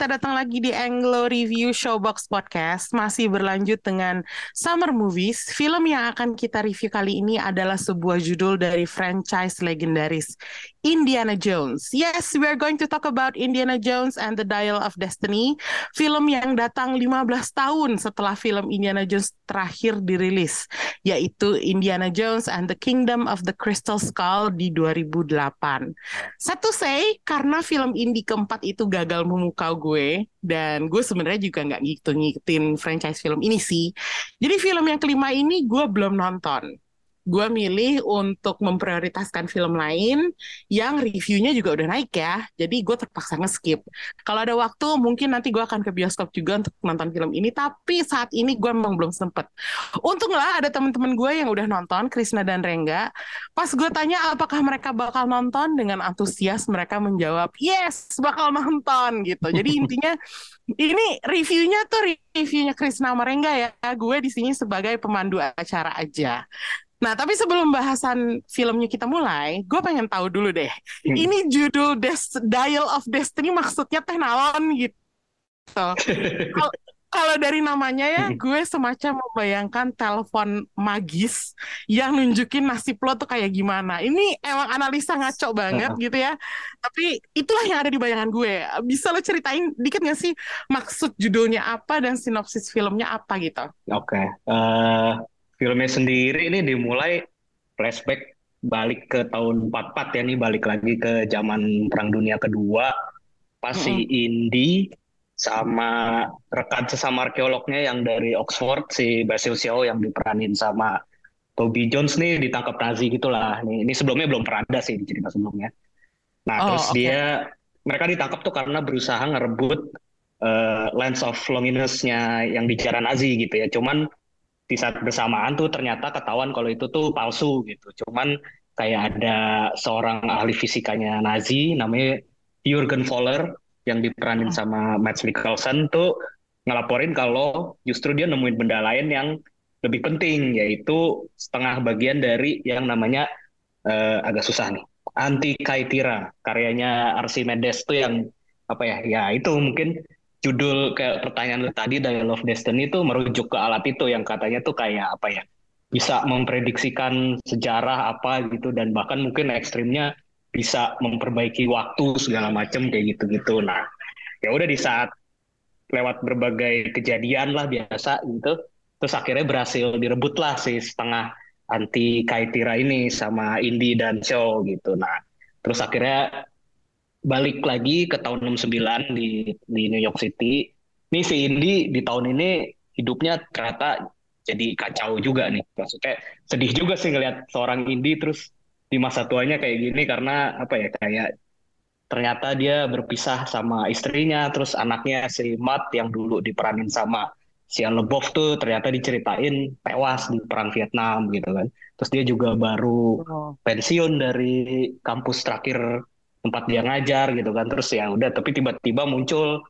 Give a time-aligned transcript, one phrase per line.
[0.00, 2.96] Kita datang lagi di Anglo Review Showbox Podcast.
[2.96, 4.24] Masih berlanjut dengan
[4.56, 5.52] Summer Movies.
[5.52, 10.40] Film yang akan kita review kali ini adalah sebuah judul dari franchise legendaris
[10.80, 11.92] Indiana Jones.
[11.92, 15.60] Yes, we are going to talk about Indiana Jones and the Dial of Destiny.
[15.92, 20.64] Film yang datang 15 tahun setelah film Indiana Jones terakhir dirilis,
[21.04, 25.92] yaitu Indiana Jones and the Kingdom of the Crystal Skull di 2008.
[26.40, 31.82] Satu say, karena film indie keempat itu gagal memukau gue, dan gue sebenarnya juga nggak
[31.84, 33.92] gitu ngikutin franchise film ini sih.
[34.40, 36.80] Jadi film yang kelima ini gue belum nonton
[37.30, 40.34] gue milih untuk memprioritaskan film lain
[40.66, 42.42] yang reviewnya juga udah naik ya.
[42.58, 43.86] Jadi gue terpaksa nge-skip.
[44.26, 47.54] Kalau ada waktu mungkin nanti gue akan ke bioskop juga untuk nonton film ini.
[47.54, 49.46] Tapi saat ini gue memang belum sempet.
[50.02, 53.14] Untunglah ada teman-teman gue yang udah nonton, Krisna dan Rengga.
[53.54, 59.54] Pas gue tanya apakah mereka bakal nonton, dengan antusias mereka menjawab, yes bakal nonton gitu.
[59.54, 60.12] Jadi intinya
[60.74, 63.70] ini reviewnya tuh reviewnya Krisna sama Rengga ya.
[63.94, 66.42] Gue di sini sebagai pemandu acara aja.
[67.00, 70.68] Nah, tapi sebelum bahasan filmnya kita mulai, gue pengen tahu dulu deh.
[70.68, 71.16] Hmm.
[71.16, 75.86] Ini judul Des Dial of Destiny maksudnya teh naon gitu.
[77.10, 78.38] Kalau dari namanya ya, hmm.
[78.38, 81.58] gue semacam membayangkan telepon magis
[81.90, 83.98] yang nunjukin nasib lo tuh kayak gimana.
[83.98, 86.38] Ini emang analisa ngaco banget gitu ya.
[86.78, 88.62] Tapi itulah yang ada di bayangan gue.
[88.86, 90.30] Bisa lo ceritain dikit gak sih
[90.70, 93.66] maksud judulnya apa dan sinopsis filmnya apa gitu?
[93.90, 94.14] Oke.
[94.14, 94.24] Okay.
[94.46, 95.12] Uh, eh,
[95.60, 97.20] filmnya sendiri ini dimulai
[97.76, 102.88] flashback balik ke tahun 44 ya nih balik lagi ke zaman Perang Dunia Kedua
[103.60, 103.84] pas mm -hmm.
[103.84, 104.70] si Indi
[105.40, 111.00] sama rekan sesama arkeolognya yang dari Oxford si Basil Xiao yang diperanin sama
[111.56, 113.64] Toby Jones nih ditangkap Nazi gitulah.
[113.64, 115.72] Nih ini sebelumnya belum pernah ada sih di cerita sebelumnya.
[116.44, 116.96] Nah, oh, terus okay.
[116.96, 117.20] dia
[117.88, 119.80] mereka ditangkap tuh karena berusaha ngerebut
[120.44, 123.66] uh, Lens of Longinus-nya yang dijarah Nazi gitu ya.
[123.72, 124.08] Cuman
[124.70, 127.90] di saat bersamaan tuh ternyata ketahuan kalau itu tuh palsu gitu.
[128.06, 128.38] Cuman
[128.78, 132.22] kayak ada seorang ahli fisikanya Nazi namanya
[132.62, 133.50] Jürgen Voller
[133.84, 134.56] yang diperanin hmm.
[134.56, 136.14] sama Matt Mikkelsen tuh
[136.68, 139.28] ngelaporin kalau justru dia nemuin benda lain yang
[139.80, 143.26] lebih penting yaitu setengah bagian dari yang namanya
[143.88, 144.84] uh, agak susah nih
[145.16, 148.14] anti kaitira karyanya Archimedes tuh yang
[148.68, 149.98] apa ya ya itu mungkin
[150.40, 154.72] judul kayak pertanyaan tadi dari Love Destiny itu merujuk ke alat itu yang katanya tuh
[154.72, 155.42] kayak apa ya
[155.90, 160.14] bisa memprediksikan sejarah apa gitu dan bahkan mungkin ekstrimnya
[160.50, 163.62] bisa memperbaiki waktu segala macam kayak gitu-gitu.
[163.62, 163.86] Nah,
[164.42, 165.10] ya udah di saat
[165.90, 168.58] lewat berbagai kejadian lah biasa gitu,
[169.02, 171.34] terus akhirnya berhasil direbut lah si setengah
[171.70, 174.94] anti Kaitira ini sama Indi dan Show gitu.
[174.94, 175.22] Nah,
[175.62, 176.49] terus akhirnya
[177.20, 180.68] balik lagi ke tahun 69 di di New York City.
[181.10, 184.08] Nih si Indi di tahun ini hidupnya ternyata
[184.46, 185.62] jadi kacau juga nih.
[185.76, 186.16] Maksudnya
[186.48, 188.48] sedih juga sih ngelihat seorang Indi terus
[188.90, 191.38] di masa tuanya kayak gini karena apa ya kayak
[192.10, 197.30] ternyata dia berpisah sama istrinya terus anaknya si Matt yang dulu diperanin sama
[197.70, 201.70] si Lebov tuh ternyata diceritain tewas di perang Vietnam gitu kan.
[201.70, 203.50] Terus dia juga baru oh.
[203.62, 206.02] pensiun dari kampus terakhir
[206.40, 207.66] tempat dia ngajar gitu kan.
[207.68, 209.64] Terus ya udah tapi tiba-tiba muncul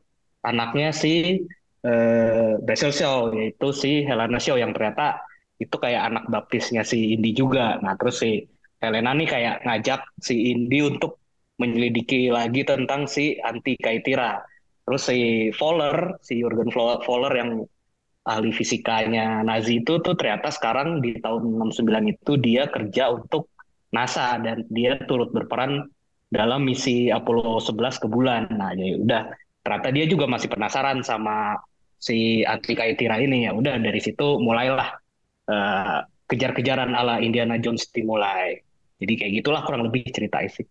[0.47, 1.45] anaknya si
[1.85, 5.21] uh, Basil Shaw yaitu si Helena Shaw yang ternyata
[5.61, 7.77] itu kayak anak baptisnya si Indi juga.
[7.85, 8.49] Nah terus si
[8.81, 11.21] Helena nih kayak ngajak si Indi untuk
[11.61, 14.41] menyelidiki lagi tentang si anti Kaitira.
[14.89, 17.61] Terus si Fowler si Jurgen Fowler yang
[18.25, 23.53] ahli fisikanya Nazi itu tuh ternyata sekarang di tahun 69 itu dia kerja untuk
[23.93, 25.89] NASA dan dia turut berperan
[26.31, 28.47] dalam misi Apollo 11 ke bulan.
[28.55, 29.23] Nah, jadi udah
[29.61, 31.59] ternyata dia juga masih penasaran sama
[31.99, 33.53] si Atli Kaitira ini ya.
[33.53, 34.89] Udah dari situ mulailah
[35.51, 35.99] uh,
[36.31, 38.63] kejar-kejaran ala Indiana Jones dimulai.
[39.03, 40.65] Jadi kayak gitulah kurang lebih cerita sih.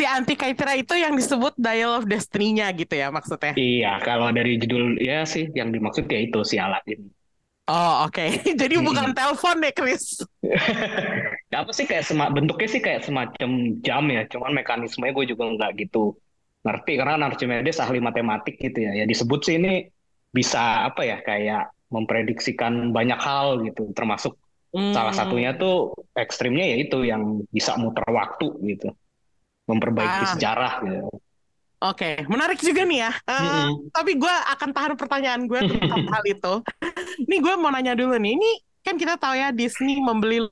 [0.00, 3.52] Si anti Kaitira itu yang disebut Dial of Destiny-nya gitu ya maksudnya?
[3.52, 7.08] Iya, kalau dari judul ya sih yang dimaksud ya itu si alat ini.
[7.68, 8.40] Oh oke, okay.
[8.60, 8.84] jadi hmm.
[8.84, 10.24] bukan telepon deh Chris.
[11.50, 13.50] apa sih kayak sema bentuknya sih kayak semacam
[13.82, 16.14] jam ya, cuman mekanismenya gue juga nggak gitu
[16.62, 18.92] ngerti karena Archimedes ahli matematik gitu ya.
[18.94, 19.90] Ya disebut sih ini
[20.30, 24.38] bisa apa ya kayak memprediksikan banyak hal gitu, termasuk
[24.70, 24.94] hmm.
[24.94, 28.94] salah satunya tuh ekstrimnya ya itu yang bisa muter waktu gitu,
[29.66, 30.30] memperbaiki Ah.
[30.38, 31.10] sejarah gitu.
[31.80, 33.12] Oke, menarik juga nih ya.
[33.24, 33.88] Eh, Mm-mm.
[33.88, 36.54] Tapi gue akan tahan pertanyaan gue tentang hal itu.
[37.24, 38.36] Ini gue mau nanya dulu nih.
[38.36, 38.50] Ini
[38.84, 40.44] kan kita tahu ya Disney membeli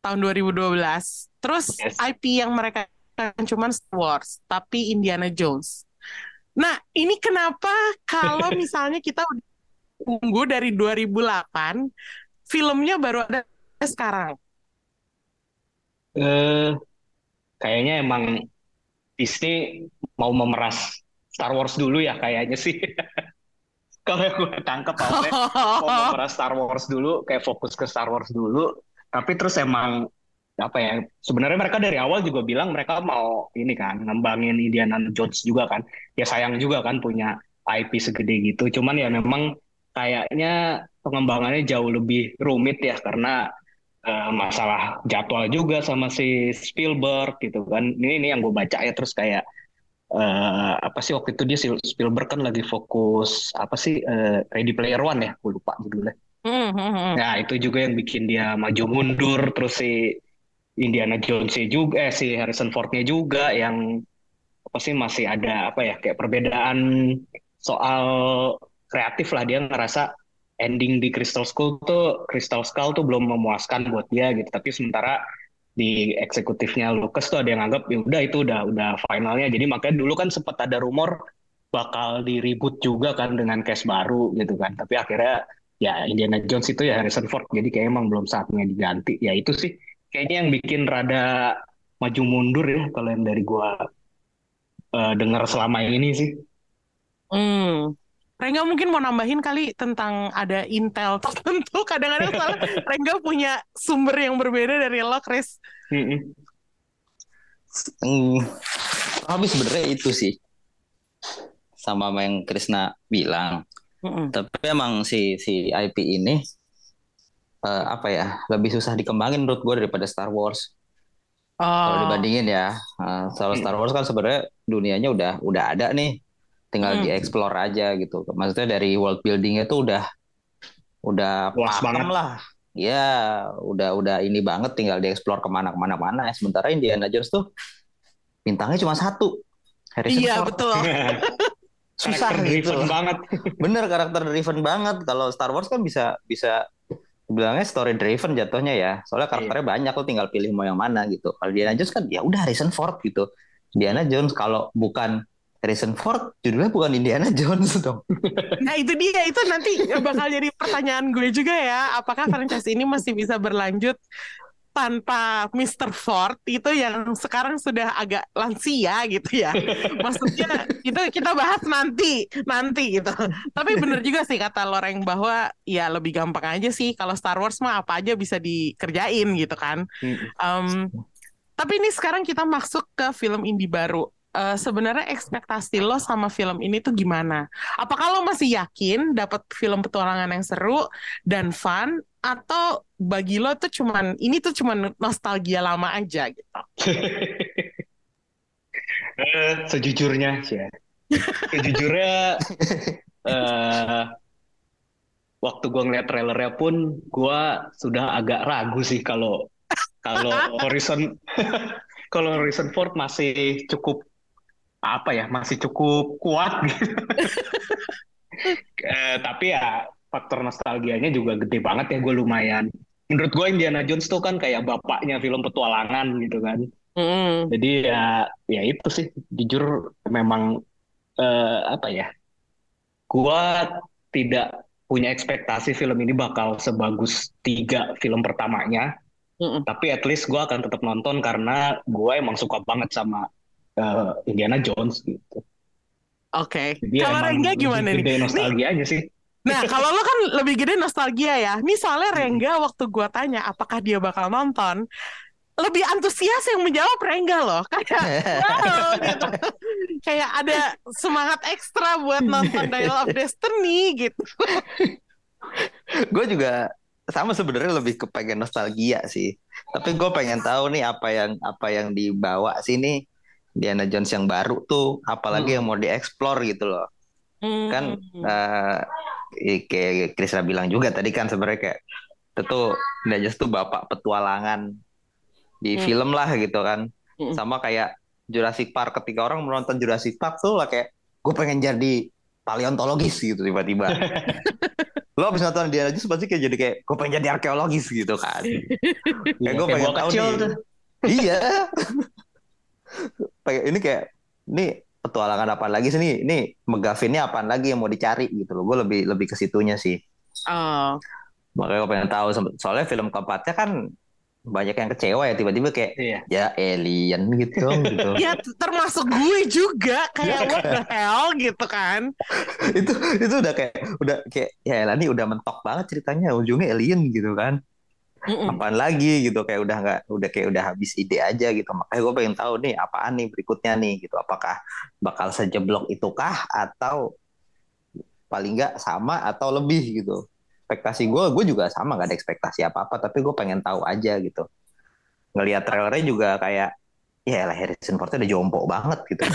[0.00, 1.28] tahun 2012.
[1.40, 1.96] Terus Yes.
[2.00, 5.84] IP yang mereka kan cuma Star Wars, tapi Indiana Jones.
[6.56, 7.72] Nah, ini kenapa
[8.08, 9.46] kalau misalnya kita udah
[10.00, 11.92] tunggu dari 2008,
[12.48, 13.44] filmnya baru ada
[13.84, 14.36] sekarang?
[16.16, 16.74] Eh,
[17.60, 18.44] kayaknya emang
[19.14, 19.86] Disney
[20.16, 22.80] mau memeras Star Wars dulu ya kayaknya sih.
[24.08, 28.32] Kalau yang gue tangkap awalnya mau memeras Star Wars dulu, kayak fokus ke Star Wars
[28.32, 28.80] dulu.
[29.10, 30.06] Tapi terus emang
[30.60, 30.92] apa ya?
[31.24, 35.82] Sebenarnya mereka dari awal juga bilang mereka mau ini kan ngembangin Indiana Jones juga kan.
[36.14, 38.70] Ya sayang juga kan punya IP segede gitu.
[38.80, 39.54] Cuman ya memang
[39.96, 43.50] kayaknya pengembangannya jauh lebih rumit ya karena
[44.06, 47.84] eh, masalah jadwal juga sama si Spielberg gitu kan.
[47.96, 49.42] Ini ini yang gue baca ya terus kayak
[50.14, 51.58] eh, apa sih waktu itu dia
[51.90, 56.14] Spielberg kan lagi fokus apa sih eh, Ready Player One ya, gue lupa judulnya.
[57.16, 59.52] Nah itu juga yang bikin dia maju mundur.
[59.52, 60.16] Terus si
[60.80, 64.00] Indiana Jones juga, eh si Harrison Ford-nya juga yang
[64.64, 66.78] apa sih masih ada apa ya kayak perbedaan
[67.60, 68.04] soal
[68.88, 69.44] kreatif lah.
[69.44, 70.16] Dia ngerasa
[70.60, 74.48] ending di Crystal Skull tuh Crystal Skull tuh belum memuaskan buat dia gitu.
[74.48, 75.20] Tapi sementara
[75.70, 79.48] di eksekutifnya Lucas tuh ada yang anggap ya udah itu udah udah finalnya.
[79.52, 81.20] Jadi makanya dulu kan sempat ada rumor
[81.70, 84.74] bakal di reboot juga kan dengan cast baru gitu kan.
[84.74, 85.44] Tapi akhirnya
[85.80, 89.56] ya Indiana Jones itu ya Harrison Ford jadi kayak emang belum saatnya diganti ya itu
[89.56, 89.74] sih
[90.12, 91.56] kayaknya yang bikin rada
[91.98, 93.80] maju mundur ya kalau yang dari gua
[94.92, 96.30] eh, dengar selama ini sih
[97.30, 97.94] Hmm.
[98.40, 101.84] Rengga mungkin mau nambahin kali tentang ada intel tertentu.
[101.90, 102.60] Kadang-kadang soalnya
[102.90, 105.62] Rengga punya sumber yang berbeda dari lo, Chris.
[105.94, 106.34] Mm-mm.
[108.02, 108.42] Hmm,
[109.30, 110.34] habis sebenarnya itu sih
[111.78, 113.62] sama sama yang Krisna bilang.
[114.02, 116.40] Tapi emang si si IP ini
[117.60, 120.72] eh, apa ya lebih susah dikembangin menurut gue daripada Star Wars.
[121.60, 122.00] Kalau Oh.
[122.00, 126.16] dibandingin ya, eh, kalau Star Wars kan sebenarnya dunianya udah udah ada nih,
[126.72, 127.04] tinggal Hmm.
[127.04, 128.24] dieksplor aja gitu.
[128.32, 130.08] Maksudnya dari world buildingnya tuh udah
[131.04, 132.08] udah Luas banget.
[132.08, 132.40] lah.
[132.72, 136.22] Ya, udah udah ini banget, tinggal dieksplor ke mana ke mana mana.
[136.32, 137.52] Sementara Indiana Jones tuh
[138.40, 139.44] bintangnya cuma satu,
[139.92, 140.48] Harrison Iya, Ford.
[140.48, 140.70] betul.
[142.00, 143.18] Susah Karakter gitu driven banget
[143.64, 144.96] Bener karakter driven banget.
[145.04, 146.64] Kalau Star Wars kan bisa bisa
[147.28, 148.92] bilangnya story driven jatuhnya ya.
[149.04, 151.36] Soalnya karakternya banyak lo tinggal pilih mau yang mana gitu.
[151.36, 153.28] Kalau Indiana Jones kan ya udah Harrison Ford gitu.
[153.76, 155.22] Indiana Jones kalau bukan
[155.60, 158.00] Harrison Ford judulnya bukan Indiana Jones dong.
[158.64, 159.28] Nah, itu dia.
[159.28, 162.00] Itu nanti bakal jadi pertanyaan gue juga ya.
[162.00, 164.00] Apakah franchise ini masih bisa berlanjut
[164.70, 165.90] tanpa Mr.
[165.90, 169.52] Ford itu yang sekarang sudah agak lansia gitu ya.
[170.04, 173.10] Maksudnya itu kita bahas nanti, nanti gitu.
[173.50, 177.58] Tapi bener juga sih kata Loreng bahwa ya lebih gampang aja sih kalau Star Wars
[177.58, 179.84] mah apa aja bisa dikerjain gitu kan.
[180.38, 180.88] Em,
[181.58, 184.08] tapi ini sekarang kita masuk ke film indie baru.
[184.30, 187.50] Eh, sebenarnya ekspektasi lo sama film ini tuh gimana?
[187.74, 190.86] Apakah lo masih yakin dapat film petualangan yang seru
[191.26, 196.46] dan fun atau bagi lo tuh cuman ini tuh cuman nostalgia lama aja gitu?
[199.20, 200.68] Eh, sejujurnya sih ya.
[201.52, 202.40] Sejujurnya
[203.28, 204.04] eh
[205.44, 209.44] waktu gua ngeliat trailernya pun gua sudah agak ragu sih kalau
[210.00, 210.32] kalau
[210.64, 211.20] Horizon
[212.08, 214.08] kalau Horizon Ford masih cukup
[214.80, 216.94] apa ya masih cukup kuat gitu.
[218.80, 222.72] Eh, tapi ya faktor nostalgianya juga gede banget ya gue lumayan.
[223.12, 226.64] Menurut gue Indiana Jones tuh kan kayak bapaknya film petualangan gitu kan.
[226.98, 227.52] Mm.
[227.54, 230.58] Jadi ya ya itu sih jujur memang
[231.20, 232.10] eh, apa ya?
[233.10, 233.66] Gua
[234.14, 238.98] tidak punya ekspektasi film ini bakal sebagus tiga film pertamanya,
[239.38, 239.62] Mm-mm.
[239.62, 243.30] tapi at least gua akan tetap nonton karena gua emang suka banget sama
[243.80, 245.40] eh, Indiana Jones gitu.
[246.30, 246.78] Oke.
[246.78, 248.02] Jadi Kalau Rengga gimana nih?
[248.06, 249.02] gede nostalgianya sih.
[249.40, 251.54] Nah, kalau lo kan lebih gede nostalgia ya.
[251.64, 254.84] Nih soalnya Rengga waktu gua tanya apakah dia bakal nonton,
[255.60, 257.62] lebih antusias yang menjawab Rengga loh.
[257.72, 259.28] Kayak wow gitu.
[260.00, 260.60] Kayak ada
[260.96, 264.22] semangat ekstra buat nonton Dial of Destiny gitu.
[266.14, 266.70] gue juga
[267.10, 269.34] sama sebenarnya lebih kepengen nostalgia sih.
[269.74, 273.09] Tapi gue pengen tahu nih apa yang apa yang dibawa sini
[273.52, 276.86] Indiana Jones yang baru tuh, apalagi yang mau dieksplor gitu loh.
[277.40, 278.22] Kan Hmm.
[278.22, 278.78] eh,
[279.40, 281.78] i- kayak Krisna bilang juga tadi kan sebenarnya kayak
[282.30, 282.66] itu tuh
[283.02, 284.74] Indiana Jones tuh bapak petualangan
[285.58, 285.82] di Hmm.
[285.82, 287.32] film lah gitu kan Hmm.
[287.32, 287.94] sama kayak
[288.26, 290.90] Jurassic Park ketika orang menonton Jurassic Park tuh lah kayak
[291.20, 292.06] gue pengen jadi
[292.40, 293.90] paleontologis gitu tiba-tiba
[295.18, 298.40] lo abis nonton Indiana Jones pasti kayak jadi kayak gue pengen jadi arkeologis gitu kan
[299.42, 300.50] kayak gue pengen tahu kecil nih tuh.
[301.04, 301.38] iya
[303.42, 304.02] pengen ini kayak
[304.50, 304.64] ini
[305.00, 306.14] petualangan apa lagi sih nih?
[306.24, 306.36] Ini
[306.68, 308.64] megafinnya apaan lagi yang mau dicari gitu loh.
[308.68, 309.96] Gue lebih lebih ke situnya sih.
[310.48, 310.96] Oh,
[311.56, 313.70] makanya gue pengen tahu soalnya film keempatnya kan
[314.40, 316.18] banyak yang kecewa ya tiba-tiba kayak Iya.
[316.32, 318.08] ya alien gitu gitu.
[318.16, 320.08] Ya termasuk gue juga.
[320.16, 321.28] Kayak what the hell?
[321.36, 322.08] gitu kan.
[322.78, 327.12] itu itu udah kayak udah kayak ya elah, ini udah mentok banget ceritanya ujungnya alien
[327.12, 327.60] gitu kan
[328.20, 328.52] Mm-mm.
[328.52, 331.72] apaan lagi gitu kayak udah nggak udah kayak udah habis ide aja gitu.
[331.72, 334.12] Makanya gue pengen tahu nih apaan nih berikutnya nih gitu.
[334.20, 334.60] Apakah
[335.00, 337.16] bakal sejeblok itukah atau
[338.28, 340.28] paling nggak sama atau lebih gitu?
[340.68, 344.20] Ekspektasi gue gue juga sama nggak ada ekspektasi apa apa tapi gue pengen tahu aja
[344.20, 344.44] gitu.
[345.32, 346.76] Ngelihat trailernya juga kayak
[347.24, 349.24] ya lah Harrison Fordnya udah jompo banget gitu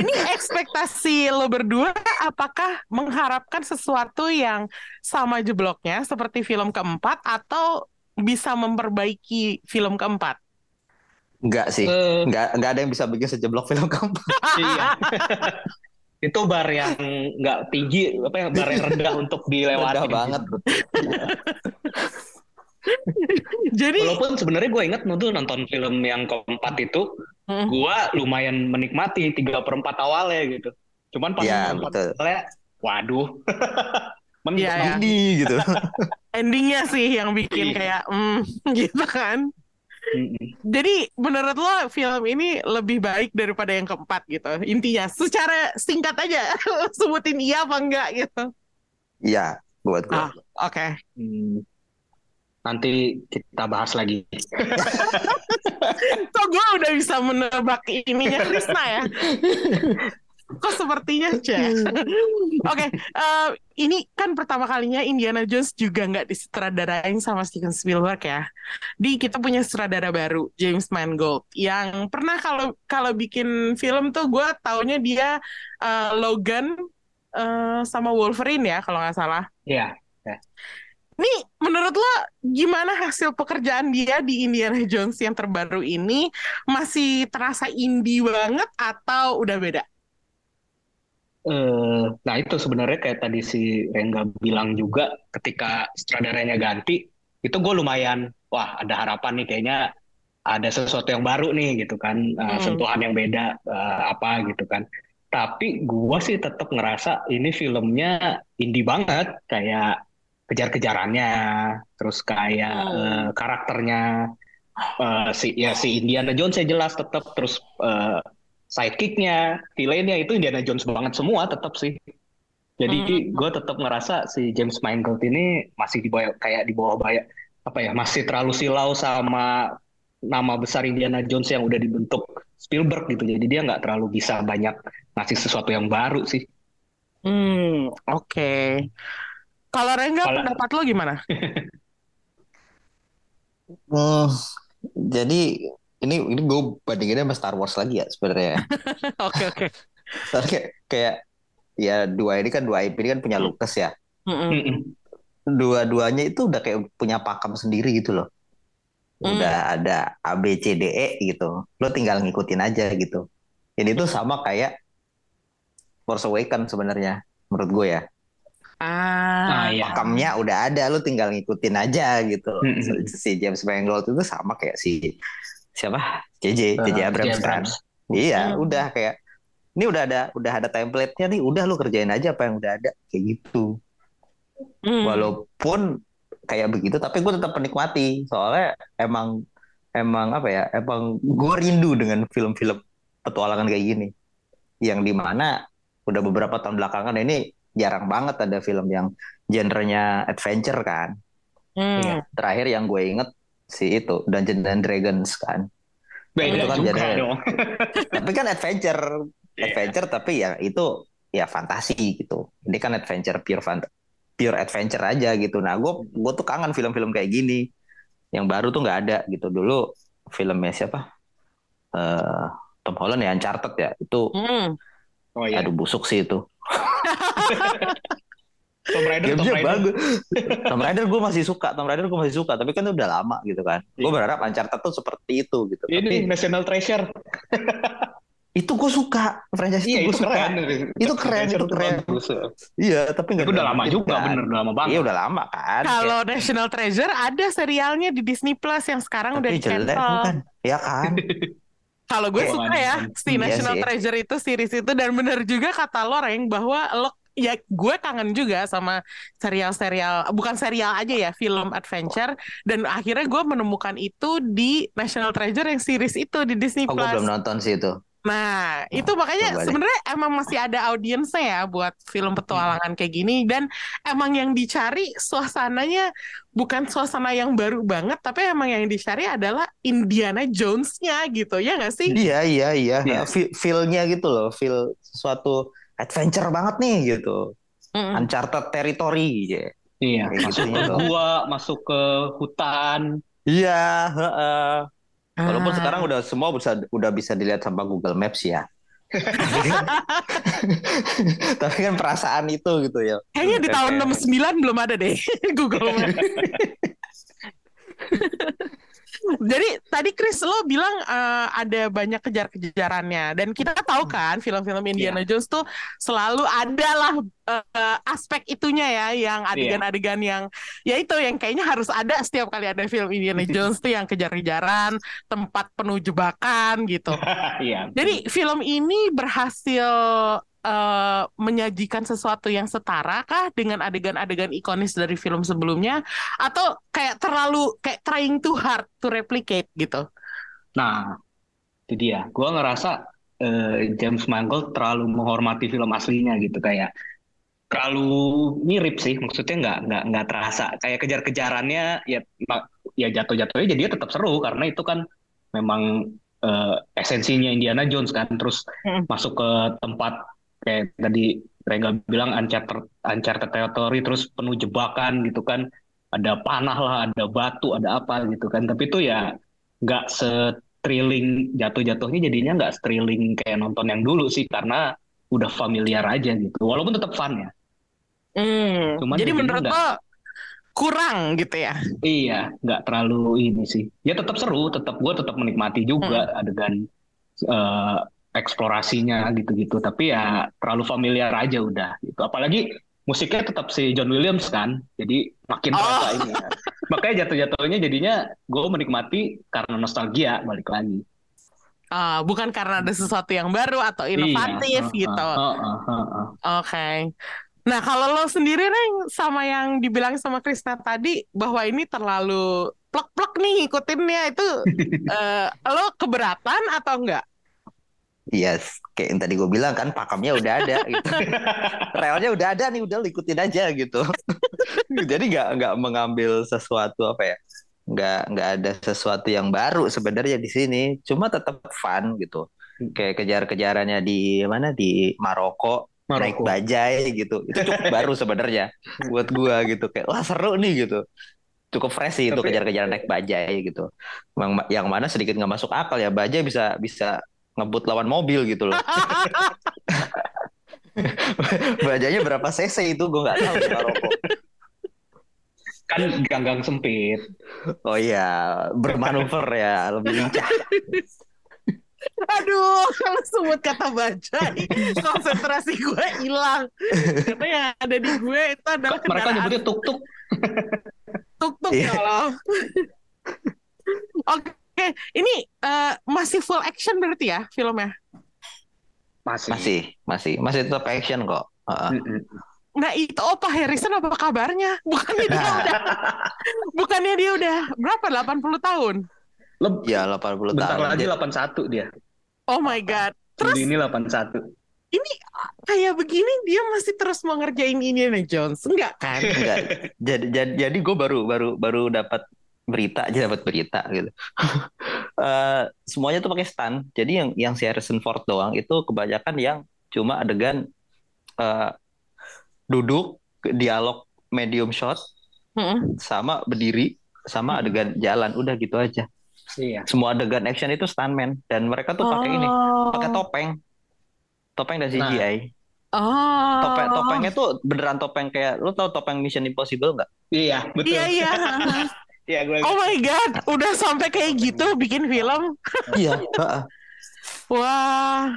[0.00, 1.92] Ini ekspektasi lo berdua
[2.24, 4.64] apakah mengharapkan sesuatu yang
[5.04, 7.84] sama jebloknya seperti film keempat atau
[8.16, 10.40] bisa memperbaiki film keempat?
[11.40, 11.88] nggak sih.
[11.88, 14.28] Eh, nggak nggak ada yang bisa bikin sejeblok film keempat.
[14.60, 14.86] Iya.
[16.20, 17.00] itu bar yang
[17.40, 20.42] nggak tinggi apa ya bar yang rendah untuk dilewati Rendah banget
[23.76, 27.04] Jadi walaupun sebenarnya gue inget nonton nonton film yang keempat itu
[27.50, 27.66] Mm.
[27.66, 30.70] gue lumayan menikmati tiga perempat awalnya gitu
[31.10, 32.14] cuman pas Ya, betul.
[32.14, 32.46] awalnya
[32.78, 33.28] waduh
[34.54, 34.92] Iya, iya.
[35.02, 35.58] ini gitu
[36.38, 37.76] endingnya sih yang bikin Iya.
[37.76, 38.38] kayak hmm,
[38.78, 39.50] gitu kan.
[40.14, 40.46] Mm-mm.
[40.62, 44.48] Jadi menurut lo film ini lebih baik daripada yang keempat gitu.
[44.64, 46.54] Intinya secara singkat aja
[46.94, 48.42] sebutin iya apa enggak gitu.
[49.20, 50.30] Iya buat gue Ah.
[50.62, 51.02] Oke.
[51.18, 51.66] Hmm.
[52.60, 54.28] Nanti kita bahas lagi
[56.34, 59.02] Kok gue udah bisa menebak ininya Krisna ya?
[60.50, 61.70] Kok sepertinya aja.
[62.66, 63.48] Oke, eh,
[63.78, 68.42] ini kan pertama kalinya Indiana Jones juga nggak disutradarain sama Steven Spielberg ya.
[68.98, 74.46] Di kita punya sutradara baru James Mangold yang pernah kalau kalau bikin film tuh gue
[74.60, 75.38] taunya dia
[75.78, 76.74] eh, Logan
[77.38, 79.46] eh, sama Wolverine ya kalau nggak salah.
[80.26, 80.36] ya
[81.20, 86.32] Nih, menurut lo gimana hasil pekerjaan dia di Indiana Jones yang terbaru ini?
[86.64, 89.82] Masih terasa indie banget atau udah beda?
[91.40, 97.08] Eh, nah itu sebenarnya kayak tadi si Rengga bilang juga ketika sutradaranya ganti
[97.40, 99.76] itu gue lumayan wah ada harapan nih kayaknya
[100.44, 102.60] ada sesuatu yang baru nih gitu kan eh, Hmm.
[102.60, 104.84] sentuhan yang beda eh, apa gitu kan
[105.32, 110.04] tapi gue sih tetap ngerasa ini filmnya indie banget kayak
[110.50, 111.30] kejar-kejarannya
[111.98, 112.96] terus kayak Hmm.
[112.98, 114.00] eh, karakternya
[115.02, 118.20] eh, si ya si Indiana Jones ya jelas tetap terus eh,
[118.70, 121.92] sidekicknya, villainnya itu Indiana Jones banget semua tetap sih.
[122.80, 123.30] Jadi Hmm.
[123.36, 127.24] gue tetap ngerasa si James Mangold ini masih di bawah kayak di bawah bayar
[127.68, 129.76] apa ya masih terlalu silau sama
[130.24, 132.24] nama besar Indiana Jones yang udah dibentuk
[132.56, 133.24] Spielberg gitu.
[133.24, 134.74] Jadi dia nggak terlalu bisa banyak
[135.16, 136.44] ngasih sesuatu yang baru sih.
[137.22, 138.40] Hmm, oke.
[139.70, 141.14] Kalau Rengga Kalau- pendapat lo gimana?
[143.86, 144.26] Hmm,
[145.14, 145.40] jadi
[146.00, 148.64] ini ini gue bandinginnya sama Star Wars lagi ya sebenarnya.
[149.28, 149.66] Oke, oke.
[150.32, 151.14] Soalnya kayak, kayak
[151.78, 153.92] ya dua ini kan dua IP ini kan punya Lucas ya.
[155.44, 158.28] Dua-duanya itu udah kayak punya pakem sendiri gitu loh.
[159.20, 161.62] Udah ada A B C D E gitu.
[161.68, 163.28] Lo tinggal ngikutin aja gitu.
[163.76, 164.80] Jadi itu sama kayak
[166.08, 167.22] Force Awakens sebenarnya
[167.52, 168.02] menurut gue ya.
[168.80, 169.92] Ah, Ah, iya.
[169.92, 172.48] Pakemnya udah ada, lo tinggal ngikutin aja gitu.
[172.64, 173.04] Mm-mm.
[173.04, 175.20] Si James Mangold itu sama kayak si
[175.70, 176.24] siapa?
[176.40, 177.44] JJ, JJ Eh, Abrams J.J.
[177.44, 177.60] kan.
[177.60, 177.72] Abrams.
[178.10, 178.64] Iya, Hmm.
[178.64, 179.14] udah kayak
[179.70, 182.90] ini udah ada udah ada template-nya nih, udah lu kerjain aja apa yang udah ada
[183.06, 183.76] kayak gitu.
[184.82, 185.04] hmm.
[185.06, 186.00] Walaupun
[186.42, 189.44] kayak begitu, tapi gue tetap menikmati soalnya emang
[189.92, 192.80] emang apa ya, emang gue rindu dengan film-film
[193.20, 194.08] petualangan kayak gini,
[194.80, 195.68] yang di mana
[196.02, 199.06] udah beberapa tahun belakangan ini jarang banget ada film yang
[199.46, 201.14] genrenya adventure kan.
[201.74, 202.00] Hmm.
[202.02, 202.16] Iya.
[202.32, 203.28] Terakhir yang gue inget
[203.64, 205.70] si itu Dungeons and Dragons kan.
[206.30, 207.38] Beda Itu kan juga jadi- dong.
[208.18, 209.02] tapi kan adventure
[209.50, 209.64] Iya.
[209.66, 213.84] adventure tapi ya itu ya fantasi gitu ini kan adventure pure fant
[214.32, 217.68] pure adventure aja gitu nah gue gue tuh kangen film-film kayak gini
[218.30, 219.92] yang baru tuh nggak ada gitu dulu
[220.26, 221.12] filmnya siapa
[221.92, 222.46] eh
[222.80, 224.78] Tom Holland ya Uncharted ya itu Hmm.
[225.30, 225.60] Oh iya.
[225.60, 226.40] aduh busuk sih itu
[228.82, 229.68] Tomb Raider, Tomb Gamesnya Raider.
[229.70, 229.94] bagus.
[230.64, 233.36] Tomb Raider gue masih suka, Tomb Raider gue masih suka, tapi kan itu udah lama
[233.44, 233.84] gitu kan.
[233.92, 234.12] Gue Iya.
[234.12, 235.84] berharap Uncharted tuh seperti itu gitu.
[235.86, 237.04] Ini Tapi National Treasure.
[238.50, 240.32] itu gue suka, franchise Iya, itu gue itu suka.
[240.32, 240.52] keren.
[240.96, 241.94] Itu keren, itu keren.
[242.02, 242.24] bagus.
[242.74, 244.24] Iya, tapi nggak Itu udah lama juga, kan.
[244.26, 244.90] bener, udah lama banget.
[244.90, 245.82] Iya udah lama kan.
[245.84, 250.10] Kalau National Treasure ada serialnya di Disney Plus yang sekarang udah tapi jelek di-cancel.
[250.10, 250.36] bukan?
[250.62, 251.10] Ya kan.
[252.10, 253.82] Kalau gue suka ya si Iya National sih.
[253.82, 258.34] Treasure itu series itu dan bener juga kata lo Reng bahwa lo ya gue kangen
[258.34, 259.00] juga sama
[259.38, 262.34] serial-serial bukan serial aja ya film adventure
[262.66, 266.98] dan akhirnya gue menemukan itu di National Treasure yang series itu di Disney Oh, gue
[266.98, 267.12] Plus.
[267.14, 267.90] belum nonton sih itu.
[268.20, 273.48] Nah, itu Oh, makanya sebenarnya emang masih ada audiensnya ya buat film petualangan kayak gini
[273.48, 273.64] dan
[274.04, 276.12] emang yang dicari suasananya
[276.52, 281.94] bukan suasana yang baru banget tapi emang yang dicari adalah Indiana Jones-nya gitu ya nggak
[281.96, 282.10] sih?
[282.12, 282.96] Iya, iya, iya.
[283.08, 283.20] Iya.
[283.24, 287.56] Fe- Feel-nya gitu loh, feel sesuatu adventure banget nih gitu.
[287.96, 288.14] Mm-mm.
[288.20, 289.68] Uncharted territory gitu.
[290.00, 290.94] Iya, Kayak masuk gitu ke gitu.
[291.08, 292.00] gua, masuk ke
[292.40, 293.00] hutan.
[293.48, 293.70] Iya,
[294.16, 294.99] heeh.
[295.40, 295.76] Walaupun Ah.
[295.76, 298.64] sekarang udah semua bisa udah bisa dilihat sama Google Maps ya.
[301.62, 303.16] Tapi kan, perasaan itu gitu ya.
[303.32, 305.16] Kayaknya di tahun Kayak- 69 belum ada deh
[305.58, 306.20] Google Maps.
[309.40, 315.22] Jadi tadi Chris lo bilang eh, ada banyak kejar-kejarannya dan kita tahu kan film-film Indiana
[315.26, 315.62] Jones tuh
[315.98, 317.14] selalu ada lah
[317.48, 320.42] eh, aspek itunya ya yang adegan-adegan yang
[320.86, 324.96] ya itu yang kayaknya harus ada setiap kali ada film Indiana Jones tuh yang kejar-kejaran,
[325.26, 327.14] tempat penuh jebakan gitu.
[327.60, 327.92] Iya.
[327.92, 329.84] Jadi film ini berhasil
[330.64, 336.04] eh, menyajikan sesuatu yang setara kah dengan adegan-adegan ikonis dari film sebelumnya
[336.38, 340.06] atau kayak terlalu kayak trying too hard to replicate gitu?
[340.78, 341.18] Nah,
[341.86, 342.28] itu dia.
[342.30, 342.90] Gua ngerasa
[343.42, 346.94] eh, James Mangold terlalu menghormati film aslinya gitu kayak
[347.70, 349.16] terlalu mirip sih.
[349.18, 352.20] Maksudnya nggak nggak nggak terasa kayak kejar-kejarannya ya
[352.98, 355.06] ya jatuh-jatuhnya jadi tetap seru karena itu kan
[355.54, 358.28] memang eh, esensinya Indiana Jones kan.
[358.38, 359.04] Terus Mm.
[359.10, 359.50] masuk ke
[359.82, 360.14] tempat
[360.64, 361.20] kayak tadi
[361.70, 365.60] Rega bilang Uncharted, Uncharted territory terus penuh jebakan gitu kan.
[366.10, 368.66] Ada panah lah, ada batu, ada apa gitu kan.
[368.66, 369.30] Tapi itu ya
[369.84, 371.26] nggak se-thrilling
[371.60, 374.92] jatuh-jatuhnya jadinya nggak thrilling kayak nonton yang dulu sih karena
[375.30, 377.48] udah familiar aja gitu walaupun tetap fun ya
[378.36, 379.86] Hmm, Cuman jadi menurut nggak- lo
[380.76, 381.74] kurang gitu ya?
[382.06, 382.32] iya
[382.64, 386.74] nggak terlalu ini sih ya tetap seru tetap gue tetap menikmati juga adegan
[387.54, 387.98] eh,
[388.30, 392.70] eksplorasinya gitu-gitu tapi ya terlalu familiar aja udah gitu apalagi
[393.02, 395.78] musiknya tetap si John Williams kan jadi makin Oh.
[395.82, 396.48] terasa ini ya.
[396.86, 398.14] makanya jatuh-jatuhnya jadinya
[398.46, 401.02] gue menikmati karena nostalgia balik lagi
[401.90, 405.26] Ah, bukan karena ada sesuatu yang baru atau inovatif Iya, gitu.
[405.34, 406.26] heeh, heeh, heeh.
[406.62, 406.88] Oke.
[407.66, 413.32] Nah, kalau lo sendiri Reng sama yang dibilang sama Krisna tadi bahwa ini terlalu plek-plek
[413.36, 414.48] nih ngikutinnya itu
[415.18, 417.26] eh, lo keberatan atau enggak?
[418.30, 418.62] Iya,
[418.94, 421.10] kayak yang tadi gue bilang kan pakemnya udah ada gitu.
[422.00, 424.06] Relnya udah ada nih, udah ikutin aja gitu.
[425.10, 427.36] Jadi nggak nggak mengambil sesuatu apa ya?
[427.90, 430.82] Nggak nggak ada sesuatu yang baru sebenarnya di sini.
[431.02, 432.46] Cuma tetap fun gitu.
[432.94, 436.46] Kayak kejar-kejarannya di mana di Maroko, naik Maroko.
[436.46, 437.36] bajai gitu.
[437.50, 438.70] Itu cukup baru sebenarnya
[439.10, 439.90] buat gua gitu.
[439.90, 441.02] Kayak wah seru nih gitu.
[441.70, 443.90] Cukup fresh sih itu Tapi- kejar-kejaran naik bajai gitu.
[444.38, 446.14] Yang, yang mana sedikit nggak masuk akal ya.
[446.14, 447.18] Bajai bisa bisa
[447.58, 448.78] ngebut lawan mobil gitu loh.
[451.86, 454.08] Bajanya berapa cc itu gue nggak tahu Maroko.
[455.90, 457.18] kan ganggang sempit
[457.82, 460.46] Oh iya, bermanuver ya, lebih lincah.
[462.40, 464.64] Aduh, kalau sebut kata bajai,
[465.02, 466.70] konsentrasi gue hilang.
[467.26, 469.98] Karena yang ada di gue itu adalah Kok mereka kendaraan nyebutnya tuk-tuk
[471.40, 472.28] tuk-tuk ya Allah.
[474.36, 474.50] Oke,
[475.20, 477.92] ini eh, masih full action berarti ya filmnya?
[479.20, 481.44] masih Masih, masih, masih tetap action kok.
[481.68, 481.90] Heeh.
[482.00, 482.20] Mm-mm.
[482.70, 484.78] Nah itu Opa Harrison apa kabarnya?
[484.86, 485.80] Bukannya dia udah,
[486.78, 488.06] bukannya dia udah berapa?
[488.24, 488.94] 80 tahun?
[489.60, 490.88] Leb- Ya 80 bentar tahun.
[490.88, 491.86] lagi Dia- 81 dia
[492.48, 493.12] Oh my God.
[493.36, 494.56] Terus Juli ini 81
[495.62, 498.66] kayak begini dia masih terus mau ngerjain Indiana Jones?
[498.66, 499.22] Enggak kan?
[499.22, 499.58] Enggak.
[500.08, 502.26] Jadi jadi, jadi gue baru baru baru dapat
[502.70, 504.10] berita aja dapat berita gitu.
[505.20, 506.88] Eh, semuanya tuh pakai stunt.
[506.96, 509.58] Jadi yang yang si Harrison Ford doang itu kebanyakan yang
[509.92, 510.64] cuma adegan
[511.36, 511.70] eh,
[512.64, 514.96] duduk dialog medium shot
[515.52, 516.00] Mm-mm.
[516.00, 516.96] sama berdiri
[517.28, 519.04] sama adegan jalan udah gitu aja.
[519.60, 522.88] iya Semua adegan action itu stuntman dan mereka tuh pakai ini, Oh.
[522.88, 523.48] pakai topeng.
[524.56, 525.12] Topeng dan Nah.
[525.12, 525.36] CGI.
[525.92, 526.60] Oh.
[526.64, 530.08] Topeng topengnya tuh beneran topeng kayak lu tau topeng Mission Impossible nggak?
[530.32, 530.96] Iya, betul.
[530.96, 531.30] Iya iya.
[532.46, 535.58] Gue Oh my god, udah sampai kayak gitu bikin film.
[535.98, 536.22] Iya.
[536.22, 536.62] heeh.
[537.50, 538.30] Wah.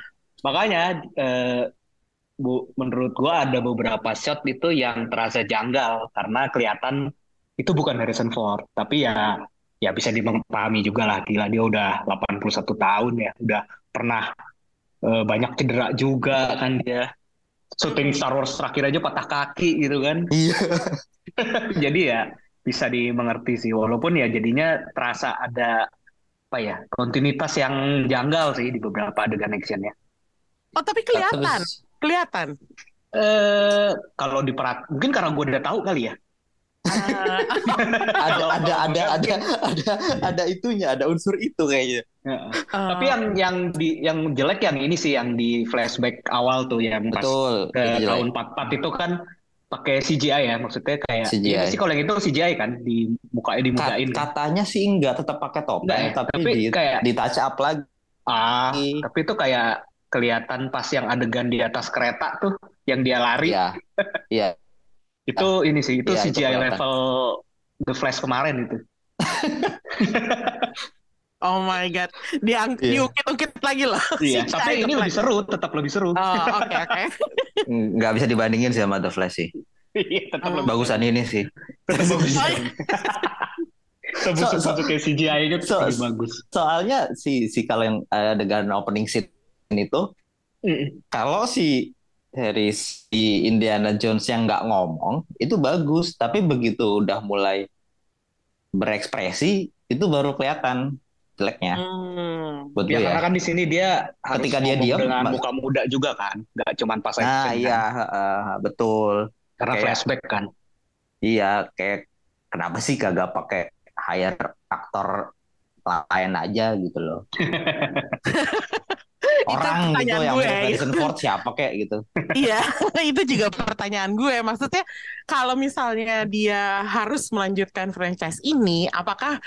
[0.43, 1.71] makanya eh,
[2.33, 7.13] Bu, menurut gua ada beberapa shot itu yang terasa janggal karena kelihatan
[7.55, 9.37] itu bukan Harrison Ford, tapi ya
[9.77, 13.61] ya bisa dipahami juga lah gila dia udah 81 tahun ya, udah
[13.93, 14.23] pernah
[15.05, 17.13] eh, banyak cedera juga kan dia.
[17.73, 20.25] Syuting Star Wars terakhir aja patah kaki gitu kan.
[20.33, 20.57] Iya.
[21.85, 25.85] Jadi ya bisa dimengerti sih walaupun ya jadinya terasa ada
[26.53, 29.91] apa ya kontinuitas yang janggal sih di beberapa adegan actionnya.
[30.73, 32.47] Oh tapi kelihatan, Terus kelihatan.
[33.13, 36.13] Eh kalau diperat mungkin karena gue udah tahu kali ya.
[36.83, 37.39] Ah,
[38.27, 42.05] ada ada ada ada ada ada itunya, ada unsur itu kayaknya.
[42.27, 42.49] Heeh.
[42.69, 42.89] ah.
[42.95, 47.09] Tapi yang yang di yang jelek yang ini sih yang di flashback awal tuh yang
[47.09, 47.73] pas Betul.
[47.73, 49.11] ke tahun 44 itu kan
[49.73, 51.49] pakai CGI ya maksudnya kayak CGI.
[51.49, 54.17] iya sih kalau yang itu CGI kan di mukanya Kat- dimudain kan.
[54.29, 57.55] katanya sih enggak tetap pakai topeng, Enggak ya, tapi, tapi di, kayak- di touch up
[57.57, 57.81] lagi.
[58.23, 59.71] Ah, tapi itu kayak
[60.07, 62.53] kelihatan pas yang adegan di atas kereta tuh
[62.85, 63.67] yang dia lari Iya.
[64.29, 64.49] Iya.
[65.31, 66.63] itu ini sih itu itu CGI kelihatan.
[66.71, 66.95] level
[67.81, 68.77] The Flash kemarin itu.
[71.43, 72.07] Oh my god,
[72.39, 73.03] Diang Iya.
[73.03, 73.99] diungkit-ungkit lagi loh.
[74.23, 75.11] Iya, CGI tapi ini lebih lagi.
[75.13, 76.09] seru, tetap lebih seru.
[76.09, 77.03] Oh oke oke.
[77.99, 79.49] Nggak bisa dibandingin sih sama The Flash sih.
[79.91, 80.55] Iya, tetap Oh.
[80.57, 81.43] lebih Bagusan ini sih.
[81.83, 82.33] tetap bagus.
[84.13, 86.31] Sebusuk So- so- kayak CGI-nya tuh so- lebih bagus.
[86.47, 89.27] Soalnya si si kalau yang adegan opening scene
[89.69, 90.15] itu
[90.61, 91.03] Mm-mm.
[91.09, 91.91] kalau si
[92.29, 97.67] dari si Indiana Jones yang nggak ngomong itu bagus, tapi begitu udah mulai
[98.71, 99.51] berekspresi
[99.85, 100.97] itu baru kelihatan
[101.33, 101.75] jeleknya.
[101.77, 102.73] Hmm.
[102.73, 103.25] Buat Ya gue karena ya.
[103.25, 103.89] kan di sini dia
[104.21, 107.79] harus Ketika dia diam, dengan muka muda juga kan, nggak cuman pas Nah action iya
[107.81, 107.91] kan.
[107.97, 109.15] heeh, betul.
[109.57, 110.43] Karena Kayak- flashback kan.
[111.23, 111.99] Iya kayak
[112.47, 115.31] kenapa sih kagak pakai hire aktor
[115.83, 117.21] lain aja gitu loh.
[119.43, 120.51] Orang gitu pertanyaan yang gue, ya.
[120.63, 121.97] Harrison Ford siapa kayak gitu.
[122.35, 122.59] Iya,
[123.11, 124.35] itu juga pertanyaan gue.
[124.39, 124.83] Maksudnya
[125.23, 129.39] kalau misalnya dia harus melanjutkan franchise ini, apakah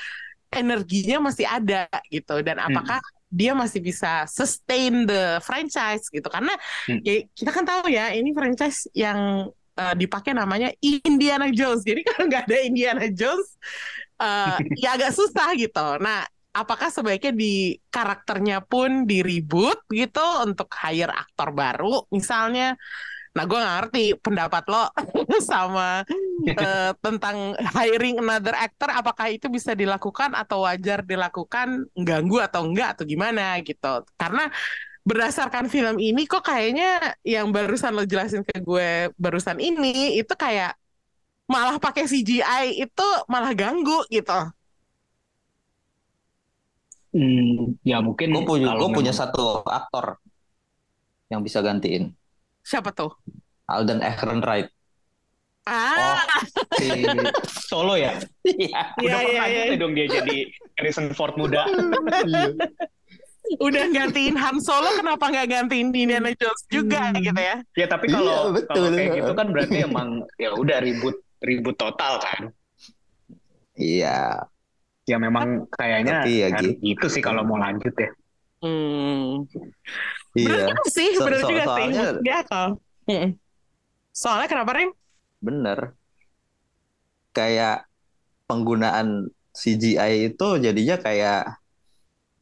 [0.56, 6.26] energinya masih ada gitu dan apakah dia masih bisa sustain the franchise gitu?
[6.30, 6.54] Karena
[6.88, 7.02] Hmm.
[7.04, 11.84] ya, kita kan tahu ya, ini franchise yang eh, dipakai namanya Indiana Jones.
[11.84, 13.60] Jadi kalau nggak ada Indiana Jones,
[14.22, 16.00] eh, ya agak susah gitu.
[16.00, 16.24] Nah,
[16.56, 22.72] apakah sebaiknya di karakternya pun di reboot gitu untuk hire aktor baru misalnya?
[23.36, 24.88] Nah, gue ngerti pendapat lo
[25.50, 26.00] sama
[26.48, 28.88] eh, tentang hiring another actor.
[28.88, 34.08] Apakah itu bisa dilakukan atau wajar dilakukan, ganggu atau enggak atau gimana gitu?
[34.16, 34.48] Karena
[35.04, 40.74] berdasarkan film ini kok kayaknya yang barusan lo jelasin ke gue barusan ini itu kayak
[41.46, 44.34] malah pakai CGI itu malah ganggu gitu.
[47.14, 50.18] Hmm, ya mungkin Gue punya, gua punya satu aktor
[51.30, 52.12] yang bisa gantiin.
[52.66, 53.14] Siapa tuh?
[53.70, 54.66] Alden Ehrenreich.
[55.66, 56.22] Ah,
[56.78, 56.86] si
[57.70, 58.14] Solo ya.
[58.42, 58.94] Iya.
[58.98, 59.62] Iya, Udah iya, pernah iya.
[59.66, 60.36] gitu dong dia jadi
[60.78, 61.66] Harrison Ford muda.
[63.62, 67.22] udah gantiin Han Solo, kenapa nggak gantiin Indiana Jones juga Hmm.
[67.22, 67.56] gitu ya?
[67.74, 68.74] Ya tapi Iya, kalau betul.
[68.74, 72.40] kalau kayak gitu kan berarti emang ya udah ribut ribut total kan.
[73.74, 74.46] Iya.
[75.06, 76.82] Ya memang kayaknya Tapi ya harus gitu.
[76.82, 78.10] gitu sih kalau mau lanjut ya.
[78.62, 79.46] Hmm.
[80.36, 80.66] Bener Iya.
[80.68, 81.68] juga sih, So- bener so- juga sih.
[81.88, 82.66] soalnya- Dia akal.
[83.06, 83.30] Mm-mm.
[84.12, 84.90] Soalnya kenapa, Rim?
[85.38, 85.78] Bener.
[87.32, 87.88] Kayak
[88.44, 91.56] penggunaan CGI itu jadinya kayak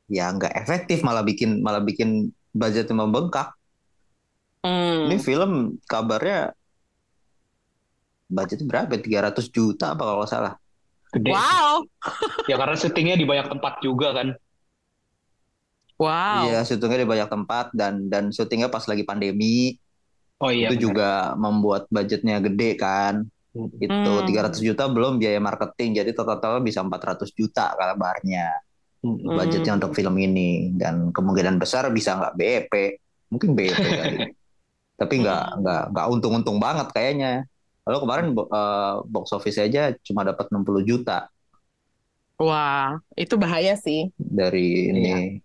[0.04, 3.54] ya nggak efektif malah bikin malah bikin budgetnya membengkak.
[4.60, 5.06] Hmm.
[5.06, 5.52] Ini film
[5.84, 6.54] kabarnya
[8.26, 8.92] budgetnya berapa?
[8.96, 10.54] 300 juta apa kalau salah?
[11.10, 11.30] Gede.
[11.30, 11.86] Wow,
[12.50, 14.34] Ya karena syutingnya di banyak tempat juga kan.
[16.04, 16.44] Wow.
[16.44, 19.78] Iya, syutingnya di banyak tempat dan dan syutingnya pas lagi pandemi
[20.42, 20.68] Oh iya.
[20.68, 20.84] itu benar.
[20.86, 23.14] juga membuat budgetnya gede kan.
[23.78, 24.26] Itu Hmm.
[24.26, 28.46] 300 juta belum biaya marketing, jadi total-total bisa 400 juta kabarnya
[29.04, 29.20] Hmm.
[29.36, 32.72] budgetnya untuk film ini dan kemungkinan besar bisa nggak BEP,
[33.30, 34.16] mungkin BEP kali.
[34.96, 37.46] Tapi nggak nggak nggak untung-untung banget kayaknya.
[37.86, 41.28] Lalu kemarin eh, box office aja cuma dapat 60 juta
[42.38, 44.10] Wah, itu bahaya sih.
[44.18, 45.38] dari ini.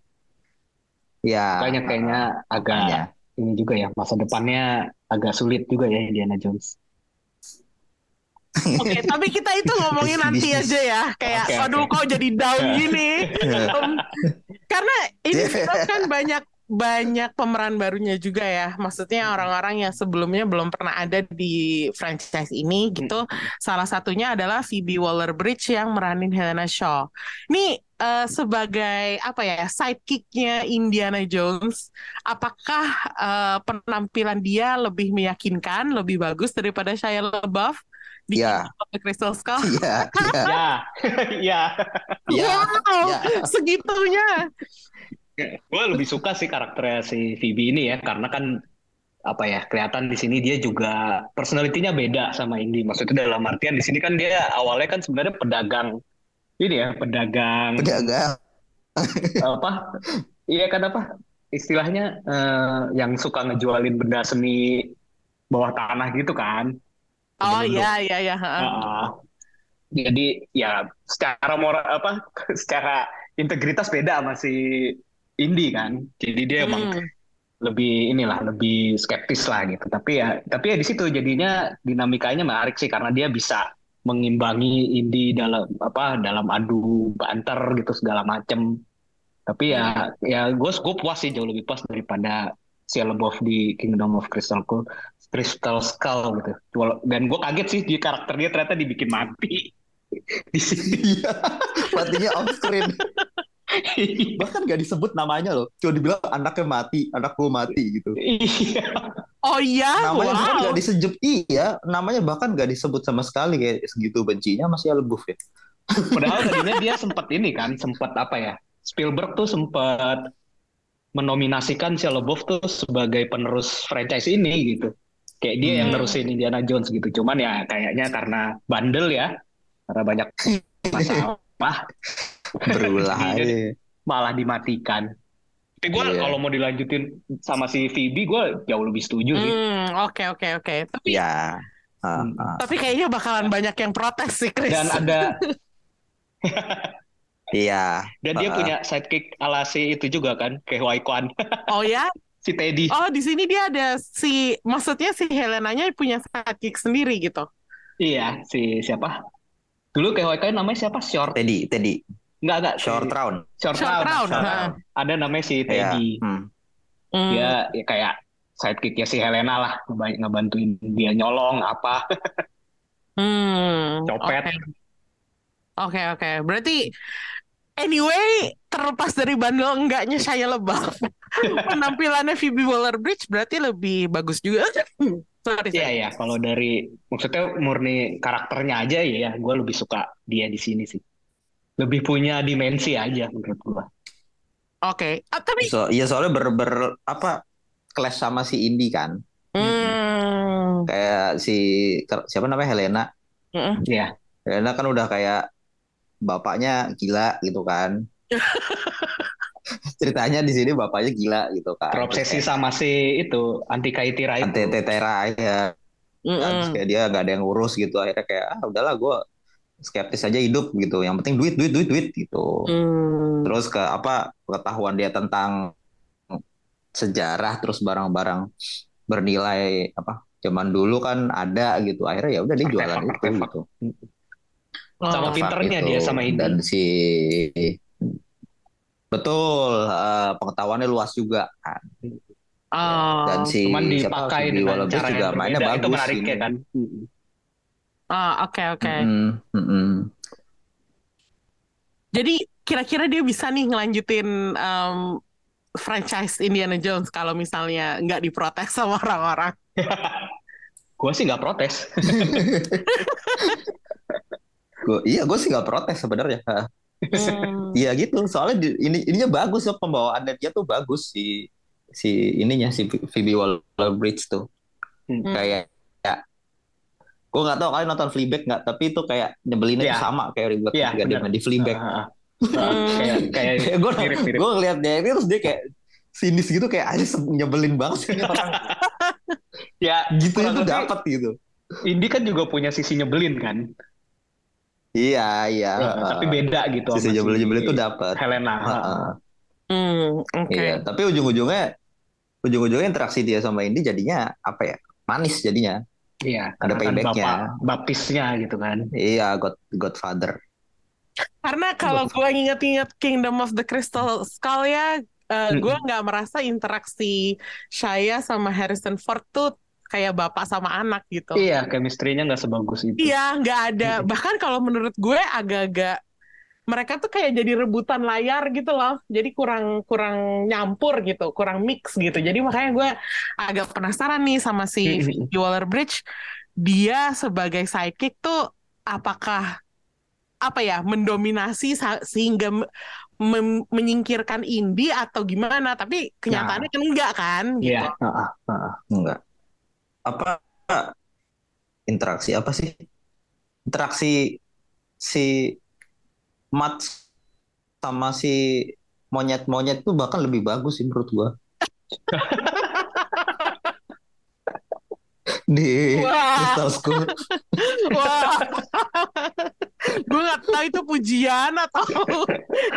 [1.20, 3.02] Ya, Banyak kayaknya agak makanya.
[3.36, 6.80] ini juga ya masa depannya agak sulit juga ya Indiana Jones.
[8.82, 11.02] Oke, tapi kita itu ngomongin nanti aja ya.
[11.14, 11.92] Kayak, Oke, aduh oke.
[11.94, 13.10] kok jadi down gini.
[13.46, 13.94] Um,
[14.66, 18.74] karena ini film kan banyak banyak pemeran barunya juga ya.
[18.78, 23.26] Maksudnya orang-orang yang sebelumnya belum pernah ada di franchise ini gitu.
[23.62, 27.06] Salah satunya adalah Phoebe Waller-Bridge yang meranin Helena Shaw.
[27.50, 31.92] Ini uh, sebagai apa ya sidekicknya Indiana Jones,
[32.24, 32.84] apakah
[33.14, 37.76] uh, penampilan dia lebih meyakinkan, lebih bagus daripada Shia LaBeouf?
[38.30, 38.62] di Iya.
[38.62, 39.62] Kingdom of the Crystal Skull?
[39.66, 39.96] Iya,
[40.38, 40.68] iya,
[41.02, 41.62] Ya, ya.
[42.30, 42.48] iya.
[42.86, 43.42] wow, ya.
[43.42, 44.26] segitunya.
[45.66, 48.62] Gue lebih suka sih karakternya si Phoebe ini ya, karena kan
[49.20, 52.86] apa ya kelihatan di sini dia juga personalitinya beda sama Indy.
[52.86, 55.98] Maksudnya dalam artian di sini kan dia awalnya kan sebenarnya pedagang
[56.62, 58.38] ini ya, pedagang Pedagang.
[59.40, 59.68] apa?
[60.50, 61.00] Iya kan apa?
[61.50, 64.48] Istilahnya eh, yang suka ngejualin benda seni
[65.52, 66.66] bawah tanah gitu kan.
[67.40, 68.34] Oh iya iya iya.
[68.42, 68.62] heeh.
[68.62, 69.04] Heeh.
[69.90, 72.10] Jadi ya secara moral apa
[72.60, 74.52] secara integritas beda sama si
[75.40, 75.92] Indi kan.
[76.20, 77.06] Jadi dia emang Hmm.
[77.60, 79.86] lebih inilah lebih skeptis lah gitu.
[79.90, 83.72] Tapi ya tapi ya di situ jadinya dinamikanya menarik sih karena dia bisa
[84.04, 88.80] mengimbangi Indi dalam apa dalam adu banter gitu segala macem.
[89.44, 92.54] Tapi ya ya gue gue puas sih jauh lebih puas daripada
[92.90, 94.82] Shia LaBeouf di Kingdom of Crystal Skull,
[95.30, 96.98] Crystal Skull gitu.
[97.06, 99.70] Dan gue kaget sih di karakter dia ternyata dibikin mati
[100.54, 101.22] di sini.
[101.22, 101.32] Iya.
[101.94, 102.90] Matinya off screen.
[104.42, 105.70] Bahkan gak disebut namanya loh.
[105.78, 108.10] Cuma dibilang anaknya mati, anak gue mati gitu.
[108.18, 108.90] Iya.
[109.40, 110.64] Oh iya, Namanya bahkan wow.
[110.68, 115.36] gak disebut iya, namanya bahkan gak disebut sama sekali kayak segitu bencinya masih lebuf ya.
[116.14, 118.54] Padahal tadinya dia sempat ini kan, sempat apa ya?
[118.84, 120.28] Spielberg tuh sempat
[121.16, 124.92] menominasikan Shia LaBeouf tuh sebagai penerus franchise ini gitu.
[125.40, 125.96] Kayak dia yang Hmm.
[125.98, 127.08] nerusin Indiana Jones gitu.
[127.10, 129.40] Cuman ya kayaknya karena bandel ya,
[129.88, 130.28] karena banyak
[130.94, 131.40] masalah,
[132.60, 133.18] Berulah
[134.10, 135.16] malah dimatikan.
[135.80, 136.20] Tapi gue Iya.
[136.20, 137.08] kalau mau dilanjutin
[137.40, 139.48] sama si Phoebe, gue jauh lebih setuju sih.
[139.48, 140.76] Hmm, oke oke oke.
[140.92, 141.56] Tapi Ya.
[142.00, 142.32] Hmm.
[142.36, 142.56] ah.
[142.56, 144.72] tapi kayaknya bakalan banyak yang protes sih, Chris.
[144.72, 145.36] Dan ada
[147.50, 148.06] Iya.
[148.22, 148.56] dan dia Ah.
[148.56, 151.28] punya sidekick ala si itu juga kan, kayak Kwan,
[151.74, 152.06] Oh ya?
[152.40, 152.88] si Teddy.
[152.88, 157.44] Oh, di sini dia ada si maksudnya si Helenanya punya sidekick sendiri gitu.
[157.96, 159.20] Iya, si siapa?
[159.92, 161.02] Dulu kayak Kwan namanya siapa?
[161.02, 161.34] Short.
[161.36, 162.00] Teddy, Teddy.
[162.40, 162.74] Enggak, enggak.
[162.76, 163.36] si- Short round.
[163.56, 164.06] Short, Short round.
[164.06, 164.72] round, Short round.
[164.94, 165.66] Ada namanya si Iya.
[165.66, 166.08] Teddy.
[166.18, 166.42] Hmm.
[167.10, 167.30] Hmm.
[167.30, 168.14] Dia ya kayak
[168.54, 172.04] sidekicknya si Helena lah, ngebantu ngebantuin dia nyolong apa.
[173.16, 174.44] Hmm, Copet.
[174.46, 174.56] Oke,
[175.76, 176.00] oke.
[176.14, 176.30] oke.
[176.40, 176.88] Berarti
[177.74, 180.94] anyway, terlepas dari bandel enggaknya saya lebah.
[181.68, 184.64] Penampilannya Phoebe Waller-Bridge berarti lebih bagus juga.
[185.44, 186.08] sorry, Iya, iya.
[186.12, 191.00] Kalau dari maksudnya murni karakternya aja ya, ya gue lebih suka dia di sini sih.
[191.80, 193.84] Lebih punya dimensi aja menurut gue.
[194.80, 195.24] Oke.
[195.32, 196.72] Ah, tapi So, iya soalnya ber, ber
[197.04, 197.44] apa
[197.92, 199.16] clash sama si Indi kan.
[199.56, 201.56] hmm, Kayak si
[202.04, 203.04] siapa namanya Helena.
[203.84, 204.16] Iya.
[204.44, 205.52] Helena kan udah kayak
[206.20, 208.04] bapaknya gila gitu kan.
[210.00, 211.92] Ceritanya di sini bapaknya gila gitu kan.
[211.92, 214.48] Terobsesi sama si itu Antika Itira itu.
[214.48, 215.60] Ante Tetera ya.
[216.20, 216.40] Mm-mm.
[216.40, 219.16] Terus kayak dia gak ada yang ngurus gitu akhirnya kayak ah udahlah gue
[219.80, 223.42] skeptis aja hidup gitu yang penting duit duit duit duit gitu Hmm.
[223.42, 225.72] terus ke apa pengetahuan dia tentang
[226.90, 228.50] sejarah terus barang-barang
[229.04, 233.50] bernilai apa zaman dulu kan ada gitu akhirnya ya udah dia jualan Artefak, itu artefak.
[233.50, 233.60] gitu
[235.00, 235.32] Sama Oh.
[235.32, 235.88] pinternya Itu.
[235.88, 236.36] dia sama Indi.
[236.36, 236.82] dan si
[239.08, 241.82] betul eh, pengetahuannya luas juga kan
[242.70, 243.26] Oh.
[243.26, 243.98] dan si Cuman siapa
[244.30, 245.66] dipakai Phoebe dengan Waller-Bridge cara juga yang mainnya berbeda.
[245.66, 246.52] Itu bagus menariknya kan.
[248.10, 248.90] Oh, oke oke.
[249.06, 249.90] Mm-mm, mm-mm.
[252.10, 254.98] Jadi kira-kira dia bisa nih ngelanjutin em,
[255.78, 259.54] franchise Indiana Jones kalau misalnya nggak diprotes sama orang-orang.
[261.00, 261.86] Gue sih nggak protes.
[264.80, 266.40] Gua- iya gue sih nggak protes sebenarnya
[267.00, 267.72] Hmm.
[267.72, 271.48] Iya gitu, soalnya di- ini ininya bagus ya pembawaannya dia tuh bagus si
[271.88, 274.52] si ininya si Phoebe Waller-Bridge tuh.
[275.08, 275.24] Hmm.
[275.24, 275.60] Kayak ya,
[277.30, 279.94] gue nggak tahu kalian nonton Fleabag nggak, tapi itu kayak nyebelinnya Iya.
[279.94, 281.20] tuh sama kayak Iya, dia benar.
[281.22, 281.78] main di Fleabag.
[281.78, 282.06] Ah, ah.
[282.98, 284.38] kayak kayak gue mirip-mirip.
[284.38, 285.60] gue ngeliat dia ini terus dia kayak
[286.10, 288.50] sinis gitu kayak aja nyebelin banget sih orang
[289.78, 291.36] Ya, gitu itu dapat gitu.
[291.86, 293.56] Indi kan juga punya sisi nyebelin kan.
[294.90, 295.72] Iya iya.
[295.78, 298.18] Ya, tapi beda gitu Sisi nyebelin-nyebelin itu dapat.
[298.18, 298.54] Helena.
[298.58, 299.06] Heeh.
[299.70, 300.50] Hmm, oke.
[300.50, 301.78] Iya, tapi ujung-ujungnya
[302.42, 304.76] ujung-ujungnya interaksi dia sama Indi jadinya apa ya?
[305.06, 305.78] Manis jadinya.
[306.20, 307.24] Iya, Ada kan payback-nya.
[307.24, 308.78] bapak baptisnya gitu kan.
[308.92, 310.36] Iya, God Godfather.
[311.40, 315.00] Karena kalau gue nginget-nginget Kingdom of the Crystal Skull ya,
[315.32, 317.40] uh, gue nggak merasa interaksi
[317.72, 319.56] Shaya sama Harrison Ford tuh
[319.90, 321.34] kayak bapak sama anak gitu.
[321.34, 323.00] Iya, chemistry-nya nggak sebagus itu.
[323.00, 323.92] Iya, nggak ada.
[324.06, 325.98] Bahkan kalau menurut gue agak-agak
[326.70, 329.02] mereka tuh kayak jadi rebutan layar gitu loh.
[329.10, 332.22] Jadi kurang kurang nyampur gitu, kurang mix gitu.
[332.22, 332.88] Jadi makanya gue
[333.34, 336.06] agak penasaran nih sama si Phoebe Waller-Bridge.
[336.54, 338.54] Dia sebagai psychic tuh
[338.86, 339.58] apakah
[340.40, 342.48] apa ya mendominasi sehingga
[343.68, 346.72] menyingkirkan indie atau gimana tapi kenyataannya nah.
[346.72, 347.76] kan enggak kan gitu.
[347.76, 349.18] Iya, uh, uh, enggak
[350.00, 350.30] apa
[351.84, 352.72] interaksi apa sih
[353.68, 354.40] interaksi
[354.96, 355.52] si
[356.50, 356.82] mat
[357.80, 358.66] sama si
[359.10, 361.28] monyet-monyet itu bahkan lebih bagus sih menurut gua
[365.50, 367.04] di Crystal School.
[367.90, 368.38] Wah,
[369.82, 371.82] gue gak tahu itu pujian atau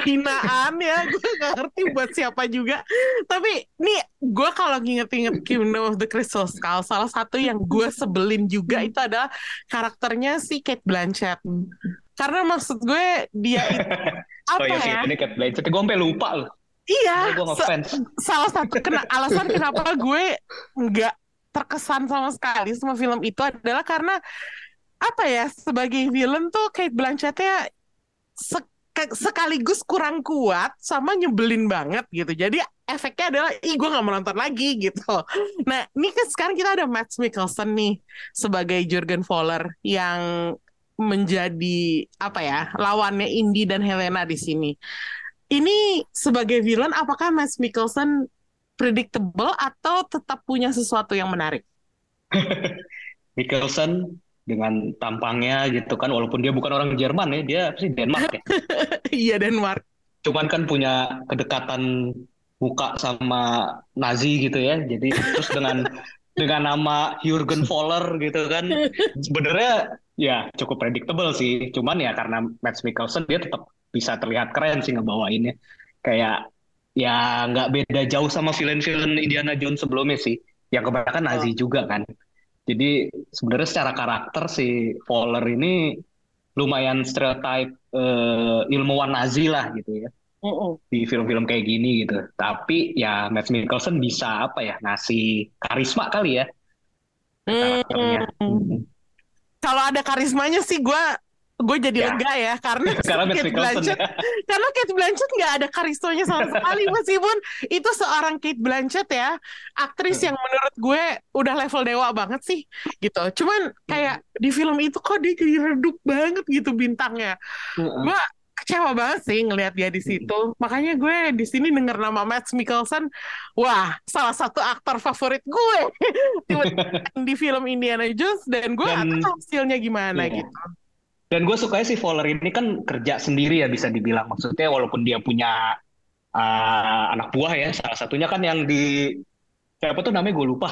[0.01, 2.81] hinaan ya, gue gak ngerti buat siapa juga.
[3.29, 8.49] Tapi nih, gue kalau nginget-inget Kingdom of the Crystal Skull, salah satu yang gue sebelin
[8.49, 9.29] juga itu adalah
[9.69, 11.37] karakternya si Kate Blanchett.
[12.13, 13.89] Karena maksud gue dia itu
[14.43, 15.01] apa oh, iya, ya?
[15.07, 16.51] Ini Kate Blanchett, gue sampai lupa loh.
[16.83, 17.31] Iya,
[18.19, 20.35] salah satu kena alasan kenapa gue
[20.75, 21.15] nggak
[21.55, 24.19] terkesan sama sekali sama film itu adalah karena
[24.99, 27.71] apa ya sebagai villain tuh Kate Blanchett-nya
[28.93, 32.35] sekaligus kurang kuat sama nyebelin banget gitu.
[32.35, 35.15] Jadi efeknya adalah ih gue nggak mau nonton lagi gitu.
[35.65, 37.97] Nah ini kan sekarang kita ada Matt Mikkelsen nih
[38.35, 40.53] sebagai Jurgen Fowler yang
[41.03, 44.71] menjadi apa ya lawannya Indy dan Helena di sini.
[45.51, 48.25] Ini sebagai villain apakah Matt Mikkelsen
[48.73, 51.61] predictable atau tetap punya sesuatu yang menarik?
[53.37, 58.41] Mikkelsen dengan tampangnya gitu kan walaupun dia bukan orang Jerman ya dia sih Denmark ya
[59.23, 59.87] iya Denmark
[60.23, 62.11] cuman kan punya kedekatan
[62.59, 65.87] muka sama Nazi gitu ya jadi terus dengan
[66.39, 68.67] dengan nama Jurgen Voller gitu kan
[69.21, 74.85] sebenarnya ya cukup predictable sih cuman ya karena Matt Mikkelsen dia tetap bisa terlihat keren
[74.85, 75.57] sih ngebawainnya
[76.03, 76.53] kayak
[76.93, 80.37] ya nggak beda jauh sama villain-villain Indiana Jones sebelumnya sih.
[80.73, 81.57] Yang kebanyakan Nazi oh.
[81.57, 82.01] juga kan.
[82.63, 85.97] Jadi sebenarnya secara karakter si Fowler ini
[86.55, 90.09] lumayan stereotype uh, ilmuwan Nazi lah gitu ya.
[90.43, 90.71] Uh -uh.
[90.89, 92.17] Di film-film kayak gini gitu.
[92.33, 96.45] Tapi ya Matt Mikkelsen bisa apa ya ngasih karisma kali ya.
[97.43, 98.21] Karakternya.
[98.39, 98.92] Hmm.
[99.63, 101.03] Kalau ada karismanya sih gue
[101.63, 102.07] gue jadi ya.
[102.11, 104.09] lega ya karena karena Kate Blanchett ya.
[104.49, 107.37] karena Kate Blanchett nggak ada karismanya sama sekali meskipun
[107.69, 109.37] itu seorang Kate Blanchett ya
[109.77, 110.25] aktris hmm.
[110.31, 111.03] yang menurut gue
[111.37, 112.59] udah level dewa banget sih
[112.99, 114.41] gitu cuman kayak hmm.
[114.41, 117.37] di film itu kok dia jadi redup banget gitu bintangnya
[117.77, 118.01] hmm.
[118.09, 118.19] gue
[118.63, 120.07] kecewa banget sih ngelihat dia di hmm.
[120.07, 123.11] situ makanya gue di sini denger nama Matt Mikkelsen
[123.59, 125.79] wah salah satu aktor favorit gue
[127.27, 130.41] di film Indiana Jones dan gue dan, hasilnya gimana iya.
[130.41, 130.59] gitu
[131.33, 134.29] dan gue suka si Fowler ini kan kerja sendiri ya bisa dibilang.
[134.29, 135.73] Maksudnya walaupun dia punya
[136.29, 139.17] uh, anak buah ya, salah satunya kan yang di
[139.81, 140.69] siapa tuh namanya gue lupa.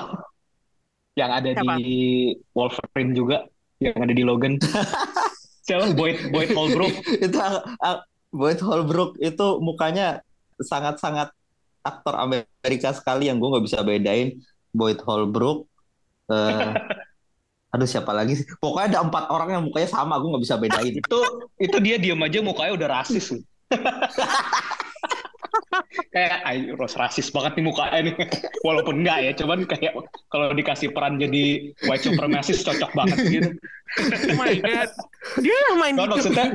[1.18, 1.76] yang ada siapa?
[1.82, 3.44] di Wolverine juga,
[3.82, 4.62] yang ada di Logan.
[5.72, 5.96] siapa?
[5.96, 6.94] Boyd Boyd Holbrook.
[7.26, 8.00] itu uh,
[8.32, 10.20] Boyd Holbrook itu mukanya
[10.60, 11.32] sangat-sangat
[11.82, 14.44] aktor Amerika sekali yang gue nggak bisa bedain
[14.76, 15.72] Boyd Holbrook.
[16.28, 16.76] Uh,
[17.72, 20.92] aduh siapa lagi sih pokoknya ada empat orang yang mukanya sama aku nggak bisa bedain
[20.92, 21.20] itu
[21.56, 23.32] itu dia diam aja mukanya udah rasis
[26.12, 28.16] kayak ayo rasis banget nih mukanya nih
[28.68, 29.94] walaupun enggak ya cuman kayak
[30.32, 33.50] kalau dikasih peran jadi white supremacist cocok banget gitu
[34.32, 34.90] oh my god
[35.40, 36.48] dia yang main di, maksudnya,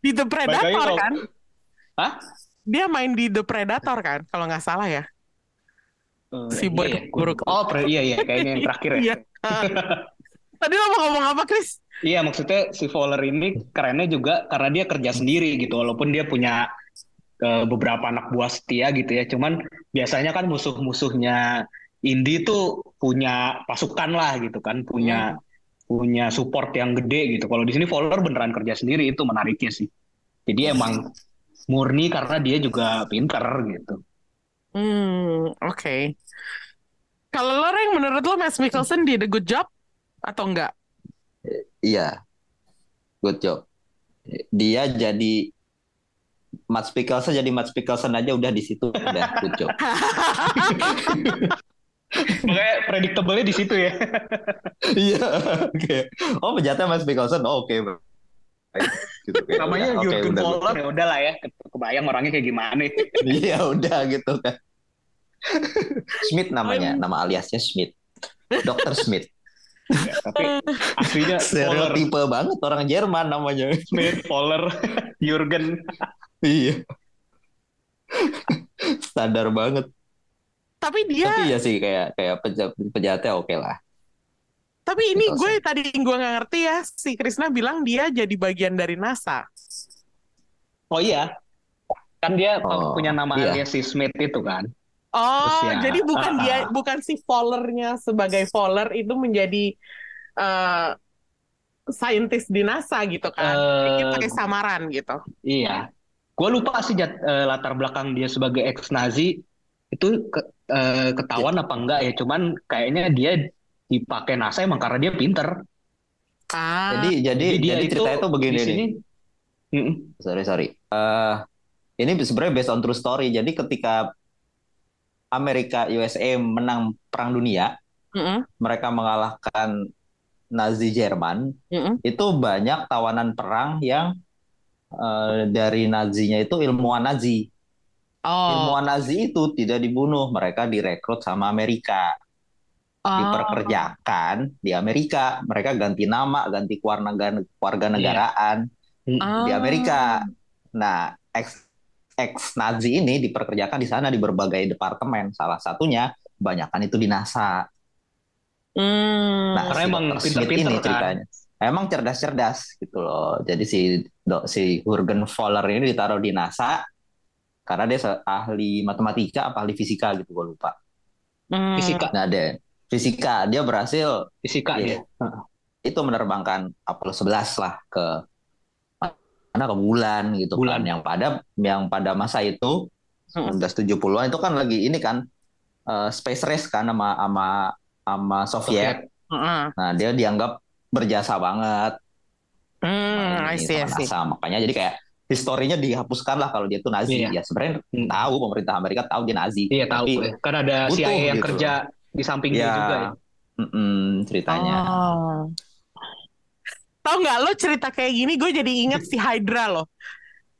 [0.00, 1.12] di The Predator kan
[1.96, 2.12] Hah?
[2.62, 5.04] dia main di The Predator kan kalau nggak salah ya
[6.32, 7.44] uh, si Boy iya, iya.
[7.48, 9.16] oh iya iya kayaknya yang terakhir ya iya.
[10.62, 11.82] Tadi lo mau ngomong apa, Chris?
[12.06, 16.70] Iya, maksudnya si Fowler ini kerennya juga karena dia kerja sendiri gitu, walaupun dia punya
[17.42, 19.26] uh, beberapa anak buah setia gitu ya.
[19.26, 21.66] Cuman biasanya kan musuh-musuhnya
[22.02, 25.90] Indi tuh punya pasukan lah gitu kan, punya hmm.
[25.90, 27.50] punya support yang gede gitu.
[27.50, 29.86] Kalau di sini Fowler beneran kerja sendiri itu menariknya sih.
[30.42, 31.10] Jadi emang
[31.70, 33.94] murni karena dia juga pinter gitu.
[34.72, 35.78] Hmm, oke.
[35.78, 36.02] Okay.
[37.32, 39.64] Kalau lo, Reng, menurut lo Matt Mikkelsen did a good job?
[40.22, 40.72] atau enggak?
[41.82, 42.22] Iya,
[43.18, 43.66] good job.
[44.54, 45.50] Dia jadi
[46.70, 49.24] Mats Mikkelsen jadi Mats Mikkelsen aja udah di situ udah
[49.58, 49.70] job.
[52.44, 53.92] Makanya predictable-nya di situ ya.
[54.82, 55.24] Iya,
[55.72, 55.78] oke.
[55.78, 56.00] Okay.
[56.44, 57.42] Oh, penjahatnya Mats Mikkelsen.
[57.46, 57.72] Oh, oke.
[57.72, 57.78] Okay.
[59.22, 61.32] Gitu, Namanya ya, Jurgen okay, ya udah lah ya.
[61.72, 62.82] Kebayang orangnya kayak gimana.
[63.40, 64.54] Iya, udah gitu kan.
[66.30, 67.96] Smith namanya, nama aliasnya Smith.
[68.50, 68.92] Dr.
[68.92, 69.26] Smith.
[69.90, 70.44] Ya, tapi
[70.96, 73.74] aslinya Stereotipe banget orang Jerman namanya.
[73.82, 74.70] Smith, Poller,
[75.24, 75.82] Jurgen.
[76.38, 76.86] Iya.
[79.00, 79.86] Standar banget.
[80.76, 83.78] Tapi dia, Tapi ya sih kayak kayak penja- penjahatnya oke lah.
[84.82, 86.76] tapi ini Gitu gue tadi gue nggak ngerti ya.
[86.82, 89.46] Si Krisna bilang dia jadi bagian dari NASA.
[90.90, 91.38] Oh iya,
[92.18, 93.54] kan dia Oh, punya nama iya.
[93.54, 94.66] alias si Smith itu kan.
[95.12, 96.68] Oh, Terus ya, jadi bukan ah, dia, ah.
[96.72, 99.76] bukan si Fowlernya sebagai Fowler itu menjadi
[100.40, 100.90] eh
[102.00, 103.56] saintis di NASA gitu kan?
[103.82, 105.12] Dia Eh, pakai samaran gitu.
[105.50, 105.70] Iya,
[106.38, 109.22] gue lupa sih Jat, eh, latar belakang dia sebagai ex-Nazi
[109.94, 112.10] itu ke- eh, ketahuan apa enggak ya.
[112.20, 112.40] Cuman
[112.70, 113.30] kayaknya dia
[113.92, 115.48] dipakai NASA emang karena dia pinter.
[116.52, 118.78] Ah, Jadi jadi Jadi dia jadi itu ceritanya tuh begini di nih.
[118.78, 118.82] sini,
[119.74, 119.94] Mm-mm.
[120.24, 120.66] Sorry sorry.
[120.92, 121.34] Eh
[122.02, 123.26] ini sebenarnya based on true story.
[123.38, 124.12] Jadi ketika
[125.32, 127.80] Amerika USA menang Perang Dunia,
[128.12, 129.88] mm-mm, mereka mengalahkan
[130.52, 131.56] Nazi Jerman.
[131.72, 132.04] mm-mm.
[132.04, 134.20] Itu banyak tawanan perang yang
[134.92, 137.48] eh, dari Nazinya itu ilmuwan Nazi.
[138.22, 142.14] Oh, Ilmuwan Nazi itu tidak dibunuh, mereka direkrut sama Amerika.
[143.02, 145.42] oh, diperkerjakan di Amerika.
[145.42, 148.70] Mereka ganti nama, ganti keluarga keluarga negaraan
[149.18, 149.42] ah.
[149.42, 150.22] di Amerika.
[150.70, 151.66] Nah, ex
[152.22, 155.34] ex Nazi ini diperkerjakan di sana di berbagai departemen.
[155.34, 157.66] Salah satunya kebanyakan itu di NASA.
[158.72, 159.52] Hmm.
[159.52, 160.84] Nah, Karena si emang pinter-pinter ini kan.
[160.84, 161.24] ceritanya.
[161.62, 163.38] Emang cerdas-cerdas gitu loh.
[163.44, 163.80] Jadi si
[164.22, 166.82] dok si Jurgen Voller ini ditaruh di NASA
[167.62, 170.74] karena dia ahli matematika apa ahli fisika gitu gue lupa.
[171.52, 171.78] Hmm.
[171.78, 172.58] Fisika, Nah, dia
[172.90, 174.98] fisika dia berhasil fisika dia.
[175.82, 178.04] itu menerbangkan Apollo 11 lah ke
[179.52, 180.80] mana ke bulan gitu Bulan.
[180.80, 182.88] kan yang pada yang pada masa itu
[183.32, 183.48] Mm.
[183.56, 185.24] 1970-an itu kan lagi ini kan
[185.82, 187.46] eh, space race kan sama sama
[188.04, 189.08] sama Soviet.
[189.32, 189.72] Mm-mm.
[189.72, 191.96] Nah, dia dianggap berjasa banget
[192.82, 194.04] Hmm, sama I see, I see.
[194.04, 194.20] NASA.
[194.26, 194.94] Makanya jadi kayak
[195.24, 197.24] historinya dihapuskan lah kalau dia tuh Nazi.
[197.24, 197.30] Iya.
[197.30, 198.04] Ya sebenarnya Hmm.
[198.04, 199.64] tahu pemerintah Amerika tahu dia Nazi.
[199.70, 200.32] Iya tahu Tapi ya.
[200.36, 201.70] Kan ada butuh CIA yang gitu kerja
[202.12, 203.10] di samping dia ya, juga ya.
[203.64, 203.96] mm-mm,
[204.28, 204.76] ceritanya.
[204.84, 205.40] Oh.
[207.02, 209.86] Tahu nggak lo cerita kayak gini, gue jadi inget si Hydra loh.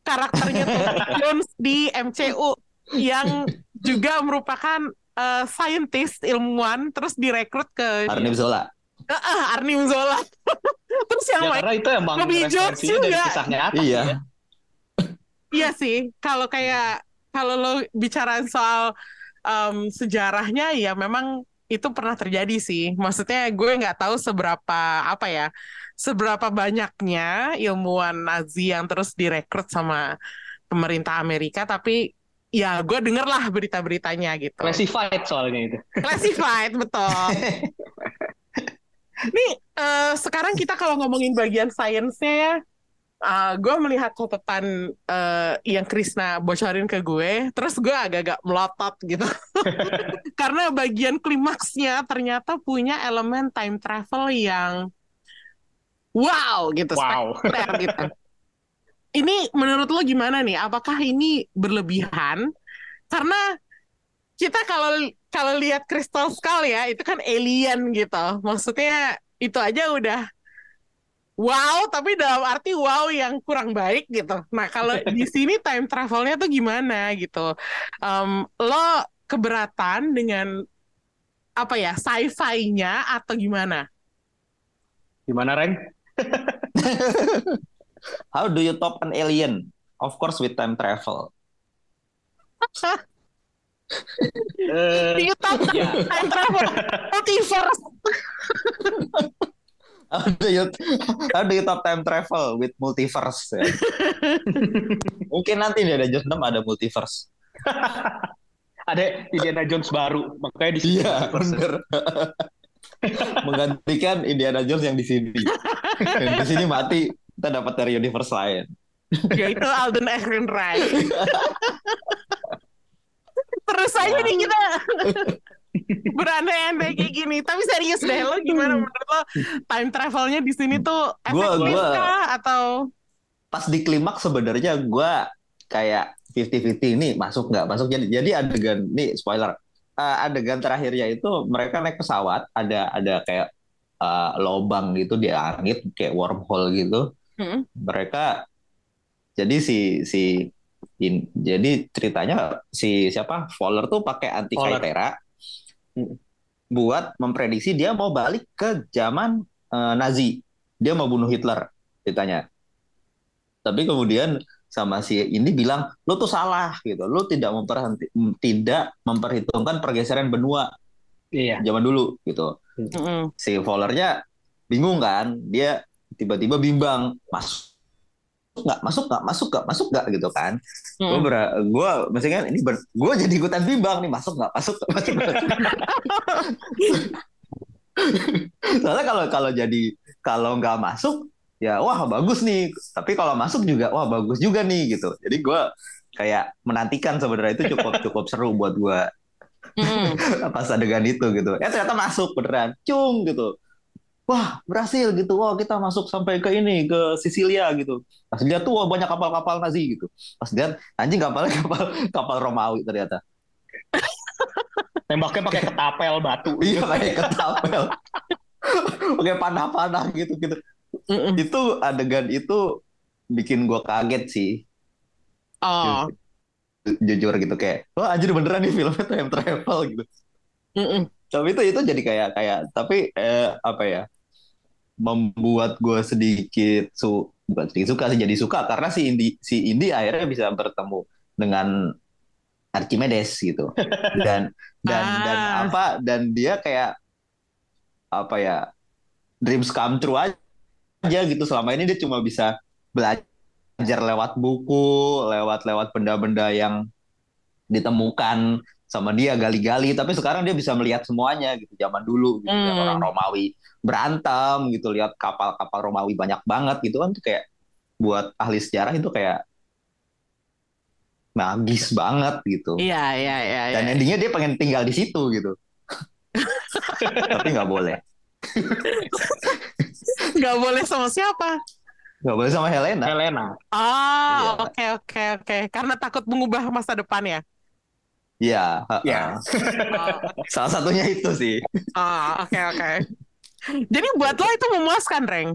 [0.03, 2.59] Karakternya Tommy Jones di MCU
[2.99, 8.67] yang juga merupakan eh, scientist ilmuwan terus direkrut ke Arnim Zola.
[9.07, 10.19] Ah, Arnim Zola.
[11.09, 13.23] terus yang Ya karena itu emang Toby Jones juga.
[13.31, 14.03] kisah nyata Iya.
[14.03, 14.17] ya.
[15.53, 18.97] Iya sih, kalau kayak kalau lo bicara soal
[19.43, 22.93] em, sejarahnya ya memang itu pernah terjadi sih.
[22.97, 25.47] Maksudnya gue nggak tahu seberapa apa ya,
[26.03, 30.19] seberapa banyaknya ilmuwan Nazi yang terus direkrut sama
[30.67, 32.11] pemerintah Amerika, tapi
[32.51, 34.59] ya gue denger lah berita-beritanya gitu.
[34.59, 35.79] Classified soalnya itu.
[35.95, 37.27] Classified betul.
[39.37, 42.55] Nih eh, sekarang kita kalau ngomongin bagian sainsnya ya,
[43.23, 49.29] eh, gue melihat catatan eh, yang Krisna bocorin ke gue, terus gue agak-agak melotot gitu.
[50.41, 54.91] Karena bagian klimaksnya ternyata punya elemen time travel yang
[56.17, 57.41] wow gitu, Wow.
[57.81, 58.05] gitu.
[59.13, 60.57] Ini menurut lo gimana nih?
[60.57, 62.49] Apakah ini berlebihan?
[63.09, 63.37] Karena
[64.41, 64.93] kita kalau
[65.33, 68.41] kalau lihat Crystal Skull ya, itu kan alien gitu.
[68.45, 70.21] Maksudnya itu aja udah
[71.37, 74.45] wow, tapi dalam arti wow yang kurang baik gitu.
[74.53, 77.57] Nah, kalau di sini time travelnya tuh gimana gitu?
[78.03, 78.85] Em, lo
[79.29, 80.47] keberatan dengan
[81.53, 83.89] apa ya sci-fi-nya atau gimana?
[85.27, 85.93] Gimana Reng?
[88.35, 89.71] How do you top an alien?
[90.03, 91.31] Of course with time travel.
[94.59, 95.87] Eh, Do you top ya.
[96.09, 96.67] time travel
[97.13, 97.81] multiverse?
[100.13, 100.65] How do you
[101.33, 103.53] how do you top time travel with multiverse?
[103.57, 103.65] ya?
[105.33, 107.17] Mungkin nanti di ada Jones 6 ada multiverse.
[108.83, 111.71] ada Indiana Jones baru, makanya di sini Iya, bener.
[113.47, 115.35] Menggantikan Indiana Jones yang di sini.
[115.99, 118.65] Yang di sini mati, kita dapat dari universe lain.
[119.35, 120.89] Yaitu Alden Ehrenreich.
[123.69, 124.59] Terus aja nih kita
[126.13, 127.37] berandai-andai kayak gini.
[127.41, 129.21] Tapi serius deh, lo gimana menurut lo
[129.67, 132.65] time travelnya di sini tuh Gua- efektif gua- kah atau
[133.53, 135.13] Pas di klimaks sebenarnya gue
[135.69, 139.53] kayak 50-50 ini masuk nggak masuk jadi jadi adegan nih spoiler
[140.03, 143.49] Eh, adegan terakhirnya itu mereka naik pesawat ada ada kayak
[144.03, 147.01] eh, lobang gitu di langit kayak wormhole gitu
[147.39, 147.63] Mm-mm.
[147.77, 148.51] mereka
[149.39, 150.23] jadi si si
[151.03, 154.55] In, jadi ceritanya si siapa Fowler tuh pakai anti.
[154.55, 155.19] Kythera
[155.93, 156.17] Hmm.
[156.73, 159.45] buat memprediksi dia mau balik ke zaman
[159.75, 160.41] eh, Nazi.
[160.81, 161.69] Dia mau bunuh Hitler
[162.01, 162.49] ceritanya.
[163.63, 164.41] Tapi kemudian
[164.73, 167.05] sama si ini bilang lu tuh salah gitu.
[167.05, 168.09] Lu tidak memperhenti,
[168.41, 170.73] tidak memperhitungkan pergeseran benua
[171.33, 171.65] Iya.
[171.65, 172.57] zaman dulu gitu.
[172.81, 173.33] Mm-mm.
[173.37, 174.25] Si Fowlernya
[174.69, 175.81] bingung kan, dia
[176.17, 177.73] tiba-tiba bimbang masuk
[178.53, 180.61] nggak masuk nggak masuk nggak masuk nggak gitu kan
[181.01, 181.25] gue Mm-mm.
[181.25, 185.13] ber gue maksudnya ini ber, gue jadi ikutan bimbang nih masuk nggak masuk nggak masuk
[185.17, 185.33] nggak
[188.85, 191.32] soalnya kalau kalau jadi kalau nggak masuk
[191.63, 192.75] ya wah bagus nih.
[192.75, 195.15] Tapi kalau masuk juga wah bagus juga nih gitu.
[195.23, 195.61] Jadi gue
[196.19, 198.99] kayak menantikan sebenarnya itu cukup cukup seru buat gue
[199.79, 200.19] Mm-mm.
[200.55, 201.55] pas adegan itu gitu.
[201.63, 202.75] Eh ternyata masuk beneran.
[202.83, 203.55] Cung gitu.
[204.27, 205.33] Wah berhasil gitu.
[205.39, 208.03] Wah kita masuk sampai ke ini ke Sisilia gitu.
[208.27, 210.11] Pas lihat tuh wah, banyak kapal-kapal Nazi gitu.
[210.43, 213.23] Pas lihat anjing kapalnya kapal kapal Romawi ternyata.
[215.07, 216.53] Tembaknya pakai ketapel batu.
[216.65, 217.83] iya kayak ketapel.
[219.19, 220.57] Pakai panah-panah gitu gitu
[221.11, 221.35] Mm-mm.
[221.39, 222.83] itu adegan itu
[223.31, 224.51] bikin gua kaget sih
[225.63, 226.11] Oh.
[226.83, 230.03] jujur gitu kayak wah anjir beneran nih filmnya time travel gitu
[230.75, 231.03] Mm-mm.
[231.31, 234.03] tapi itu itu jadi kayak kayak tapi eh, apa ya
[234.99, 239.91] membuat gue sedikit su bukan sedikit suka sih jadi suka karena si Indi si Indi
[239.91, 241.01] akhirnya bisa bertemu
[241.35, 241.69] dengan
[242.73, 243.73] Archimedes gitu
[244.25, 244.53] dan
[244.89, 245.69] dan dan Ah.
[245.69, 246.97] apa dan dia kayak
[248.13, 248.57] apa ya
[249.41, 250.37] dreams come true aja
[251.09, 251.43] gitu.
[251.47, 252.59] Selama ini dia cuma bisa
[252.93, 256.87] belajar lewat buku lewat lewat benda-benda yang
[257.67, 259.97] ditemukan sama dia gali-gali.
[259.97, 261.73] Tapi sekarang dia bisa melihat semuanya gitu.
[261.75, 262.83] Zaman dulu gitu Hmm.
[262.83, 264.93] orang Romawi berantem gitu.
[264.93, 267.11] Lihat kapal-kapal Romawi banyak banget gitu kan.
[267.17, 267.49] Tuh kayak
[267.99, 269.47] buat ahli sejarah itu kayak
[271.33, 272.77] magis banget gitu.
[272.77, 273.63] Iya, iya, iya.
[273.73, 273.93] dan iya.
[273.97, 275.57] endingnya dia pengen tinggal di situ gitu.
[277.33, 277.97] Tapi nggak boleh
[280.37, 281.61] Nggak boleh sama siapa?
[282.23, 283.45] nggak boleh sama Helena Helena.
[283.75, 284.51] Ah, Iya.
[284.63, 285.57] oke, oke, oke.
[285.75, 287.41] Karena takut mengubah masa depan ya.
[288.43, 289.07] Iya, ha-ha.
[289.07, 289.23] Ya.
[289.95, 290.19] Oh,
[290.51, 291.55] salah satunya itu sih
[291.95, 292.91] Ah, oke, oke.
[293.91, 295.51] Jadi buat lo itu memuaskan, Reng?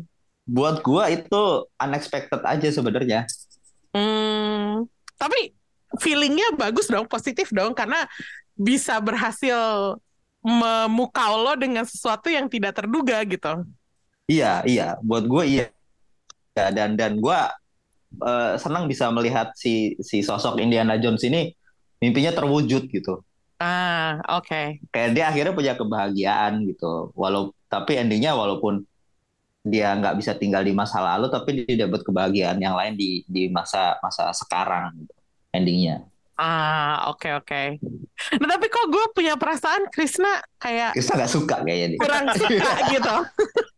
[0.47, 3.27] buat gua itu unexpected aja sebenarnya
[3.91, 4.87] Hmm,
[5.19, 5.51] tapi
[5.99, 8.05] feelingnya bagus dong, positif dong, karena
[8.55, 9.57] bisa berhasil
[10.39, 13.65] memukau lo dengan sesuatu yang tidak terduga gitu.
[14.27, 14.87] Iya, iya.
[14.99, 15.65] Buat gue iya.
[16.53, 17.39] Ya, dan dan gue
[18.17, 21.53] eh, senang bisa melihat si si sosok Indiana Jones ini
[21.97, 23.23] mimpinya terwujud gitu.
[23.57, 24.83] Ah, oke.
[24.93, 27.09] Kayak dia akhirnya punya kebahagiaan gitu.
[27.17, 28.85] Walau tapi endingnya walaupun
[29.67, 33.49] dia nggak bisa tinggal di masa lalu, tapi dia dapat kebahagiaan yang lain di di
[33.49, 34.93] masa masa sekarang.
[35.01, 35.13] Gitu.
[35.55, 36.05] Endingnya.
[36.37, 37.81] Ah, oke, oke.
[38.37, 41.99] Nah, tapi kok gue punya perasaan Krishna kayak Kita nggak suka kayaknya dia.
[41.99, 43.15] kurang suka gitu.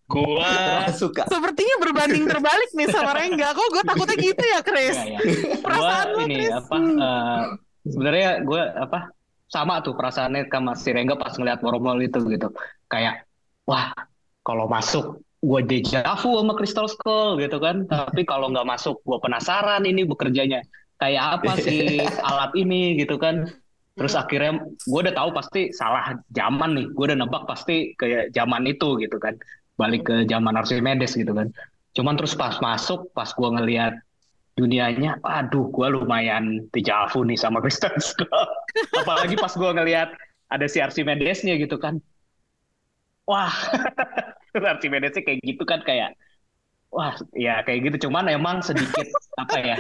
[0.10, 1.30] Gua suka.
[1.30, 3.54] Sepertinya berbanding terbalik nih sama Rengga.
[3.54, 4.98] Kok gue takutnya gitu ya, Chris?
[4.98, 5.20] Iya, iya.
[5.22, 6.52] Gua Perasaan lo, ini Chris.
[6.58, 7.42] apa eh,
[7.86, 9.00] sebenarnya gue apa
[9.50, 12.50] sama tuh perasaannya sama si Rengga pas ngeliat Wormhole itu gitu.
[12.90, 13.30] Kayak
[13.70, 13.94] wah,
[14.42, 17.86] kalau masuk gue dejavu sama Crystal Skull gitu kan.
[17.86, 20.66] Tapi kalau nggak masuk gue penasaran ini bekerjanya
[20.98, 23.46] kayak apa sih alat ini gitu kan.
[23.94, 26.86] Terus akhirnya gue udah tahu pasti salah zaman nih.
[26.98, 29.38] Gue udah nebak pasti kayak zaman itu gitu kan.
[29.80, 31.48] Balik ke zaman Archimedes gitu kan.
[31.96, 33.96] Cuman terus pas masuk, pas gue ngeliat
[34.60, 38.28] dunianya, aduh, gue lumayan dejavu nih sama Kristen Skull.
[39.00, 40.12] Apalagi pas gue ngeliat
[40.52, 42.04] ada si Archimedes-nya gitu kan.
[43.24, 43.54] Wah,
[44.76, 46.20] Archimedes-nya kayak gitu kan kayak,
[46.92, 48.10] wah, ya kayak gitu.
[48.10, 49.08] Cuman emang sedikit
[49.40, 49.78] apa ya,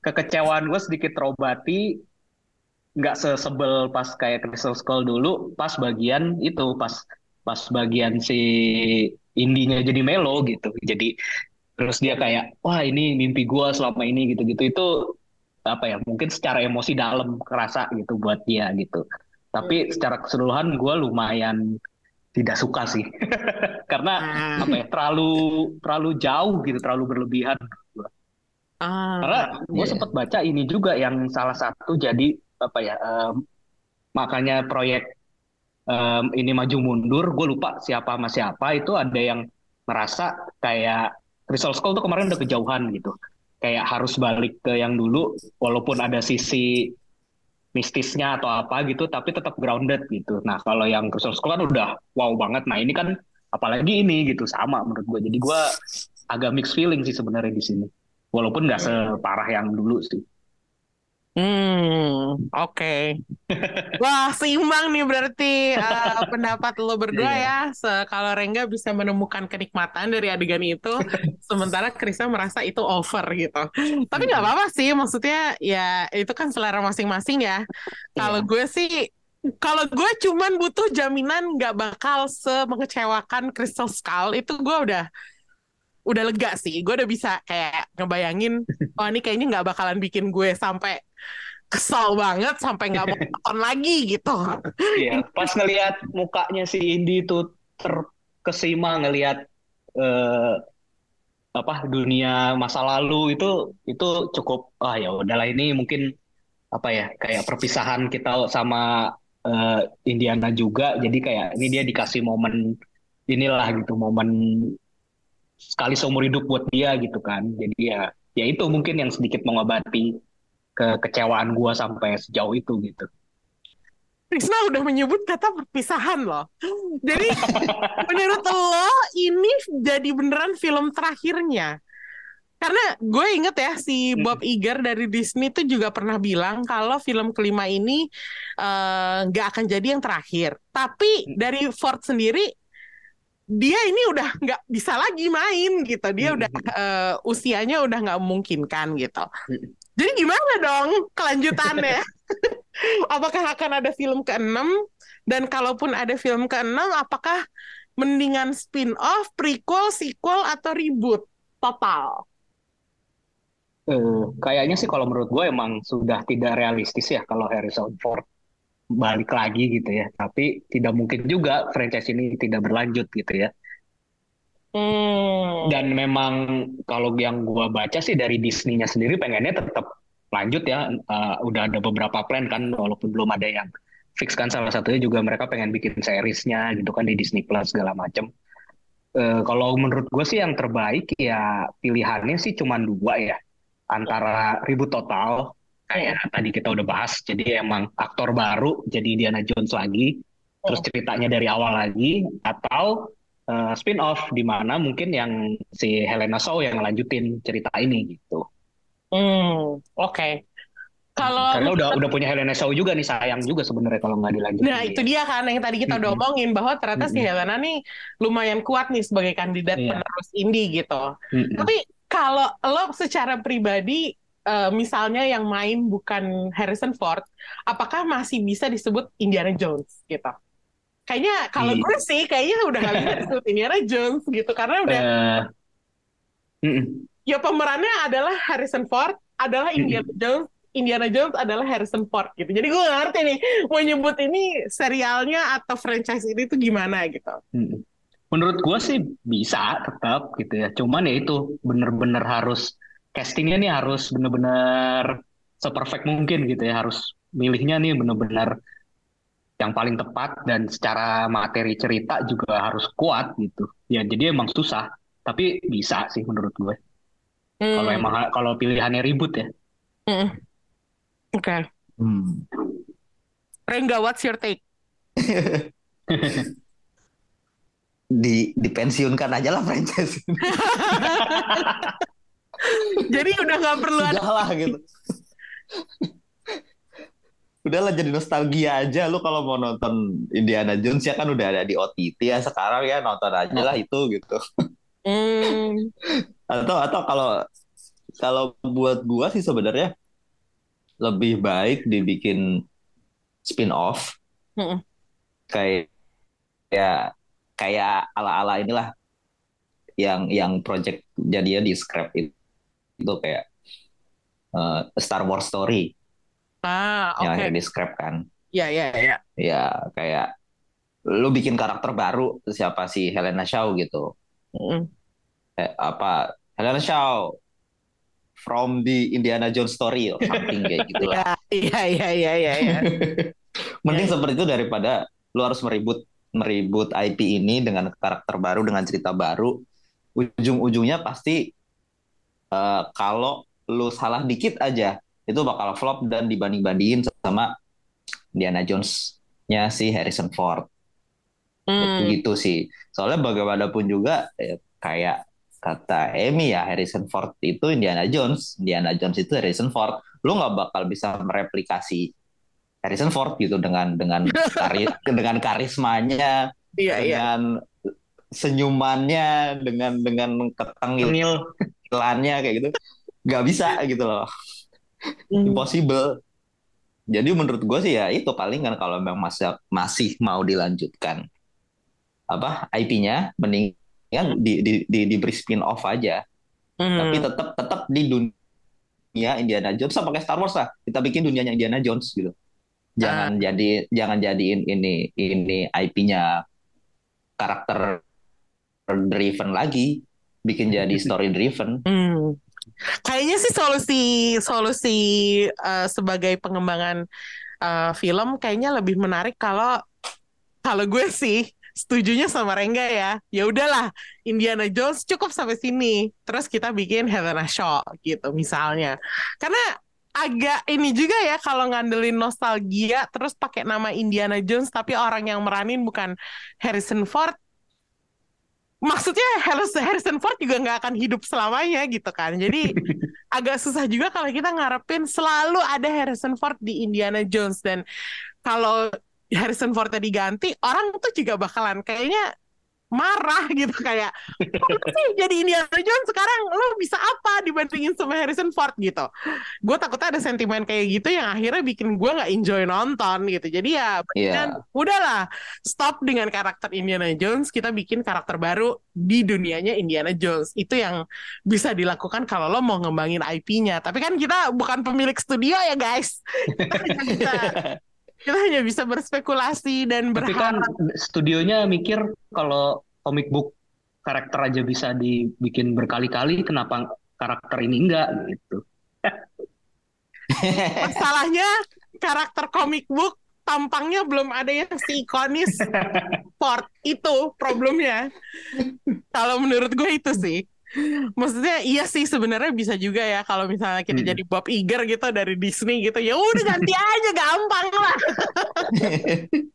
[0.00, 2.00] kekecewaan gue sedikit terobati,
[2.94, 6.94] nggak sesebel pas kayak Crystal Skull dulu, pas bagian itu, pas
[7.46, 8.38] pas bagian si
[9.34, 10.70] indinya jadi melo gitu.
[10.82, 11.14] Jadi
[11.74, 14.86] terus dia kayak wah ini mimpi gua selama ini gitu-gitu itu
[15.66, 19.02] apa ya mungkin secara emosi dalam kerasa gitu buat dia gitu
[19.50, 21.74] tapi secara keseluruhan gua lumayan
[22.30, 23.02] tidak suka sih
[23.90, 24.62] karena Ah.
[24.62, 25.32] apa ya terlalu
[25.82, 27.58] terlalu jauh gitu terlalu berlebihan
[28.78, 29.90] Ah, karena gue Iya.
[29.96, 33.34] sempat baca ini juga yang salah satu jadi apa ya em,
[34.14, 35.10] makanya proyek
[35.84, 39.44] em, ini maju mundur gue lupa siapa sama siapa itu ada yang
[39.84, 43.12] merasa kayak Crystal Skull tuh kemarin udah kejauhan gitu.
[43.60, 46.88] Kayak harus balik ke yang dulu walaupun ada sisi
[47.74, 50.40] mistisnya atau apa gitu tapi tetap grounded gitu.
[50.44, 52.64] Nah kalau yang Crystal Skull kan udah wow banget.
[52.64, 53.12] Nah ini kan
[53.52, 55.60] apalagi ini gitu sama menurut gue jadi gue
[56.32, 57.86] agak mixed feeling sih sebenarnya di sini.
[58.32, 60.18] Walaupun nggak separah yang dulu sih.
[61.34, 61.93] Hmm,
[62.50, 62.94] oke.
[64.02, 67.44] Wah, seimbang nih berarti uh, pendapat lo berdua Iya.
[67.44, 67.58] ya.
[67.76, 70.90] Se- kalau Rengga bisa menemukan kenikmatan dari adegan itu,
[71.48, 73.62] sementara Krisa merasa itu over gitu.
[74.08, 77.62] Tapi nggak apa-apa sih, maksudnya ya itu kan selera masing-masing ya.
[78.12, 78.48] Kalau Iya.
[78.48, 78.90] gue sih,
[79.60, 85.04] kalau gue cuman butuh jaminan nggak bakal semengecewakan Crystal Skull, itu gue udah
[86.04, 86.84] udah lega sih.
[86.84, 88.60] Gue udah bisa kayak ngebayangin,
[89.00, 91.00] oh ini kayaknya nggak bakalan bikin gue sampai
[91.74, 94.36] kesal banget sampai nggak mau nonton lagi gitu.
[95.02, 99.50] Iya, pas ngelihat mukanya si Indi itu terkesima ngelihat
[99.98, 100.54] eh,
[101.54, 106.10] apa dunia masa lalu itu itu cukup ah ya udahlah ini mungkin
[106.74, 109.14] apa ya kayak perpisahan kita sama
[109.46, 112.74] eh, Indiana juga jadi kayak ini dia dikasih momen
[113.30, 114.28] inilah gitu momen
[115.54, 118.00] sekali seumur hidup buat dia gitu kan jadi ya
[118.34, 120.18] ya itu mungkin yang sedikit mengobati
[120.74, 123.06] kekecewaan gua sampai sejauh itu gitu
[124.34, 126.50] Krisna udah menyebut kata perpisahan loh.
[127.06, 127.28] Jadi
[128.10, 131.78] menurut lo ini jadi beneran film terakhirnya?
[132.58, 137.30] Karena gue inget ya si Bob Iger dari Disney tuh juga pernah bilang kalau film
[137.30, 138.10] kelima ini
[138.58, 140.58] eh, nggak akan jadi yang terakhir.
[140.74, 142.50] Tapi dari Ford sendiri
[143.44, 146.08] dia ini udah nggak bisa lagi main gitu.
[146.10, 149.24] Dia udah eh, usianya udah nggak memungkinkan gitu.
[149.94, 152.02] Jadi gimana dong kelanjutannya?
[153.14, 154.66] apakah akan ada film ke-6
[155.24, 157.46] dan kalaupun ada film ke-6 apakah
[157.94, 161.22] mendingan spin-off, prequel, sequel atau reboot
[161.62, 162.26] total?
[163.84, 168.24] Eh, kayaknya sih kalau menurut gue emang sudah tidak realistis ya kalau Harrison Ford
[168.88, 170.08] balik lagi gitu ya.
[170.10, 173.48] Tapi tidak mungkin juga franchise ini tidak berlanjut gitu ya.
[174.74, 175.70] Hmm.
[175.70, 176.34] Dan memang
[176.84, 179.86] kalau yang gue baca sih dari Disney-nya sendiri pengennya tetap
[180.34, 180.90] lanjut ya.
[180.90, 183.68] Eh, udah ada beberapa plan kan walaupun belum ada yang
[184.18, 187.94] fix kan salah satunya juga mereka pengen bikin seriesnya gitu kan di Disney Plus segala
[187.94, 188.34] macam.
[189.14, 193.38] Eh, kalau menurut gue sih yang terbaik ya pilihannya sih cuma dua ya
[193.86, 195.54] antara ribut total
[195.86, 200.18] kayak tadi kita udah bahas jadi emang aktor baru jadi Indiana Jones lagi
[200.66, 203.06] terus ceritanya dari awal lagi atau
[203.50, 205.32] eh, spin off di mana mungkin yang
[205.80, 208.44] si Helena Shaw yang lanjutin cerita ini gitu
[209.10, 210.24] Hmm, oke.
[211.18, 214.64] Kalau karena udah udah punya Helena Shaw juga nih sayang juga sebenarnya kalau nggak dilanjutin
[214.64, 216.16] Nah, itu dia kan yang tadi kita udah Mm-mm.
[216.16, 217.26] omongin bahwa ternyata si Mm-mm.
[217.26, 217.74] Helena nih
[218.22, 219.84] lumayan kuat nih sebagai kandidat Iya.
[219.88, 220.94] penerus indie gitu.
[221.32, 221.52] Mm-mm.
[221.58, 221.74] Tapi
[222.08, 224.14] kalau lo secara pribadi
[224.46, 227.24] eh, misalnya yang main bukan Harrison Ford,
[227.66, 230.30] apakah masih bisa disebut Indiana Jones gitu?
[231.04, 231.82] Kayaknya kalau Iya.
[231.84, 235.00] gue sih kayaknya udah gak bisa disebut Indiana Jones gitu karena udah
[236.64, 236.84] mm-mm.
[237.28, 242.50] ya pemerannya adalah Harrison Ford, adalah Indiana Jones, Indiana Jones adalah Harrison Ford gitu.
[242.50, 243.38] Jadi gue gak ngerti nih
[243.68, 244.42] mau nyebut ini
[244.72, 247.36] serialnya atau franchise ini tuh gimana gitu.
[248.32, 250.72] Menurut gua sih bisa tetap gitu ya.
[250.74, 252.74] Cuman ya itu bener-bener harus
[253.14, 255.22] castingnya nih harus bener-bener
[255.60, 256.82] seperfect mungkin gitu ya.
[256.82, 258.58] Harus milihnya nih bener-bener
[259.62, 263.64] yang paling tepat dan secara materi cerita juga harus kuat gitu.
[263.90, 264.90] Ya jadi emang susah.
[265.26, 266.74] Tapi bisa sih menurut gue.
[267.74, 269.46] Kalau Hmm, emang kalau pilihannya ribut ya.
[270.06, 270.28] mm.
[271.32, 271.66] Oke.
[271.98, 272.44] Hmm.
[273.68, 274.60] Rengga, what's your take?
[278.04, 280.20] Di dipensiunkan aja lah franchise.
[283.14, 284.78] Jadi udah nggak perlu ada Sudah lah gitu.
[287.74, 291.74] Udahlah jadi nostalgia aja lu kalau mau nonton Indiana Jones ya kan udah ada di
[291.74, 294.38] OTT ya sekarang ya nonton aja lah itu gitu.
[295.02, 295.90] Hmm,
[296.46, 297.28] Atau atau kalau
[298.22, 299.98] kalau buat gua sih sebenarnya
[301.02, 302.62] lebih baik dibikin
[303.42, 304.14] spin off
[304.54, 304.78] Mm-mm.
[305.50, 305.90] kayak
[306.70, 307.10] ya
[307.58, 308.94] kayak ala-ala inilah
[309.98, 312.30] yang yang project jadinya di scrap itu,
[312.98, 313.44] itu kayak
[314.54, 315.94] eh, Star Wars Story
[316.64, 317.34] ah yang oke.
[317.38, 319.16] akhirnya di scrap kan Ya ya ya.
[319.34, 319.62] ya
[319.92, 320.38] kayak
[321.04, 324.16] lu bikin karakter baru siapa sih Helena Shaw gitu
[324.54, 324.86] Mm.
[325.58, 327.34] eh, apa Helena Shaw
[328.34, 332.78] from the Indiana Jones story or something kayak gitu lah Iya iya iya iya iya.
[333.86, 334.12] mending Ya, ya.
[334.14, 334.92] seperti itu daripada
[335.34, 339.58] lu harus meribut meribut IP ini dengan karakter baru dengan cerita baru
[340.14, 341.50] ujung-ujungnya pasti
[342.48, 347.56] eh, kalau lu salah dikit aja itu bakal flop dan dibanding-bandingin sama
[348.36, 350.68] Indiana Jones-nya si Harrison Ford
[351.64, 355.24] Hmm, begitu sih soalnya bagaimanapun juga eh, kayak
[355.64, 359.96] kata Amy ya Harrison Ford itu Indiana Jones, Indiana Jones itu Harrison Ford.
[360.20, 362.12] Lu nggak bakal bisa mereplikasi
[362.84, 367.00] Harrison Ford gitu dengan dengan kari, dengan karismanya, Iya, iya.
[367.00, 367.40] dengan
[368.28, 372.68] senyumannya, dengan dengan ketengilannya kayak gitu,
[373.24, 374.28] nggak bisa gitu loh.
[375.30, 376.20] Impossible.
[377.04, 381.28] Jadi menurut gue sih ya itu paling kan kalau memang masih masih mau dilanjutkan
[382.24, 386.24] apa IP-nya, mendingan di, di, di, diberi spin off aja.
[386.80, 386.98] Hmm.
[386.98, 390.72] Tapi tetap tetap di dunia Indiana Jones sama kayak Star Wars lah.
[390.82, 392.32] Kita bikin dunianya Indiana Jones gitu.
[392.94, 396.46] Jangan jadi jangan jadiin ini ini IP-nya
[397.34, 398.00] karakter
[398.86, 400.00] driven lagi,
[400.40, 401.82] bikin jadi story driven.
[401.84, 402.38] Hmm.
[403.04, 404.02] Kayaknya sih solusi
[404.40, 404.98] solusi
[405.48, 407.04] eh, sebagai pengembangan
[407.62, 409.80] eh, film kayaknya lebih menarik kalau
[410.64, 413.12] kalau gue sih setujunya sama Rengga ya.
[413.28, 413.90] Ya udahlah,
[414.22, 416.14] Indiana Jones cukup sampai sini.
[416.22, 418.96] Terus kita bikin Helena Shaw gitu misalnya.
[419.36, 419.60] Karena
[420.14, 425.42] agak ini juga ya kalau ngandelin nostalgia terus pakai nama Indiana Jones tapi orang yang
[425.42, 426.14] meranin bukan
[426.62, 427.34] Harrison Ford
[428.84, 432.36] maksudnya Harris- Harrison Ford juga nggak akan hidup selamanya gitu kan.
[432.36, 432.76] Jadi
[433.36, 437.82] agak susah juga kalau kita ngarepin selalu ada Harrison Ford di Indiana Jones dan
[438.44, 438.92] kalau
[439.32, 442.36] Harrison Fordnya diganti, orang tuh juga bakalan kayaknya
[442.94, 446.40] marah gitu kayak "Kok lu sih jadi Indiana Jones sekarang?
[446.54, 448.72] Lo bisa apa dibandingin sama Harrison Ford?
[448.78, 449.04] Gitu.
[449.60, 453.46] Gue takutnya ada sentimen kayak gitu yang akhirnya bikin gue nggak enjoy nonton gitu.
[453.50, 455.26] Jadi ya mendingan udahlah
[455.66, 460.54] stop dengan karakter Indiana Jones kita bikin karakter baru di dunianya Indiana Jones.
[460.54, 461.04] Itu yang
[461.42, 466.22] bisa dilakukan kalau lo mau ngembangin IP-nya tapi kan kita bukan pemilik studio ya guys.
[466.54, 467.32] Kita hanya bisa
[468.24, 472.00] kita hanya bisa berspekulasi dan Tapi kan berharap studionya mikir
[472.32, 473.52] kalau comic book
[474.00, 478.64] karakter aja bisa dibikin berkali-kali, kenapa karakter ini enggak gitu?
[480.88, 481.48] Masalahnya
[482.00, 485.52] karakter comic book tampangnya belum ada yang si ikonis
[486.40, 488.08] Ford itu problemnya.
[489.12, 490.48] Kalau menurut gue itu sih.
[491.20, 494.10] Maksudnya iya sih sebenarnya bisa juga ya kalau misalnya kita Hmm.
[494.10, 497.96] jadi Bob Iger gitu dari Disney gitu ya udah ganti aja gampang lah.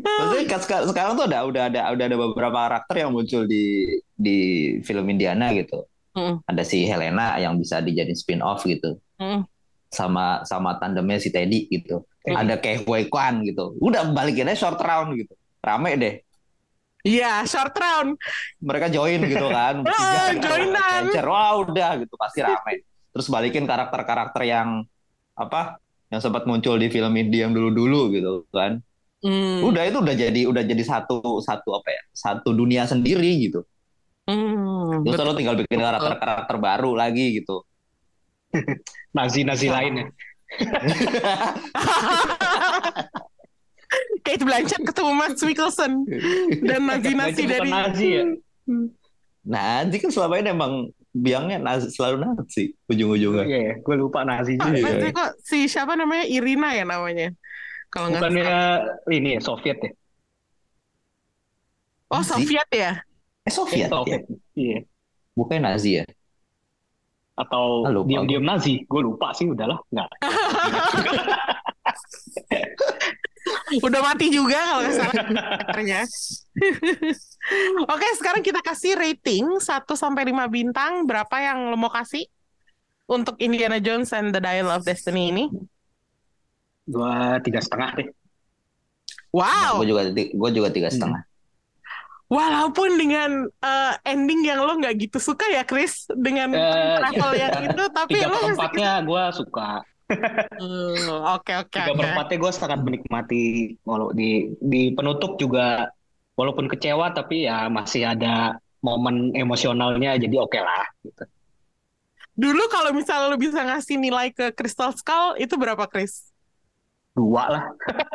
[0.00, 4.38] Maksudnya seka- sekarang tuh ada udah ada udah ada beberapa karakter yang muncul di di
[4.82, 5.86] film Indiana gitu.
[6.10, 6.42] Hmm.
[6.42, 8.98] Ada si Helena yang bisa dijadiin spin off gitu.
[9.16, 9.46] Hmm.
[9.86, 12.02] Sama sama tandemnya si Teddy gitu.
[12.20, 12.34] Teddy.
[12.34, 13.78] Ada Kei Hui Kwan gitu.
[13.78, 15.30] Udah balikin aja short round gitu.
[15.60, 16.14] Rame deh.
[17.00, 18.20] Iya short round.
[18.60, 19.82] Mereka join gitu kan.
[19.88, 21.02] Ah, Bertiga, joinan.
[21.24, 22.84] Wah udah gitu pasti rame.
[23.10, 24.84] Terus balikin karakter-karakter yang
[25.34, 25.80] apa?
[26.12, 28.84] Yang sempat muncul di film indie yang dulu-dulu gitu kan.
[29.20, 29.60] Hmm.
[29.64, 32.02] Udah itu udah jadi udah jadi satu satu apa ya?
[32.12, 33.64] Satu dunia sendiri gitu.
[34.28, 35.26] Hmm, Terus betul.
[35.26, 37.64] lo tinggal bikin karakter-karakter baru lagi gitu.
[39.16, 40.12] Nazi-nazi lainnya.
[44.22, 45.92] Kate Blanchett ketemu Max Mikkelsen
[46.62, 48.24] dan nazi-nazi dari Nazi ya?
[49.42, 50.72] Nazi kan selama ini emang
[51.10, 53.44] biangnya nazi, selalu nazi ujung-ujungnya.
[53.50, 54.70] Iya, ya, gue lupa Nazi juga.
[54.70, 57.34] maksudnya kok si siapa namanya Irina ya namanya?
[57.90, 58.54] Kalau nggak Bukannya
[59.10, 59.90] ini ya, Soviet ya?
[62.14, 62.30] Oh Nazi?
[62.30, 62.92] Soviet ya?
[63.42, 63.88] Eh Soviet, ya?
[63.90, 64.22] Soviet.
[64.54, 64.78] Iya.
[65.34, 66.04] bukan Nazi ya?
[67.34, 68.84] Atau Ah, diam-diam Nazi.
[68.86, 69.82] Gue lupa sih, udahlah.
[69.90, 70.10] Nggak.
[73.78, 76.00] Udah mati juga kalau nggak salah karakternya.
[77.94, 79.62] Oke, sekarang kita kasih rating 1
[79.94, 81.06] sampai 5 bintang.
[81.06, 82.26] Berapa yang lo mau kasih
[83.06, 85.44] untuk Indiana Jones and the Dial of Destiny ini?
[86.84, 87.14] Gue
[87.46, 88.08] tiga setengah deh.
[89.30, 91.22] Wow, Gue juga gue juga tiga setengah.
[92.26, 97.54] walaupun dengan eh, ending yang lo nggak gitu suka ya, Chris, dengan Eh, travel yang
[97.66, 99.70] itu, tapi Tiga lo masih perempatnya gue suka.
[100.60, 101.06] Hmm,
[101.38, 103.76] Oke, oke, Tiga perempatnya gue sangat menikmati.
[103.86, 105.88] Walau di di penutup juga
[106.34, 110.84] walaupun kecewa tapi ya masih ada momen emosionalnya jadi oke lah.
[111.04, 111.24] Gitu.
[112.40, 116.32] Dulu kalau misalnya lo bisa ngasih nilai ke Crystal Skull, itu berapa, Chris?
[117.12, 117.64] Dua lah.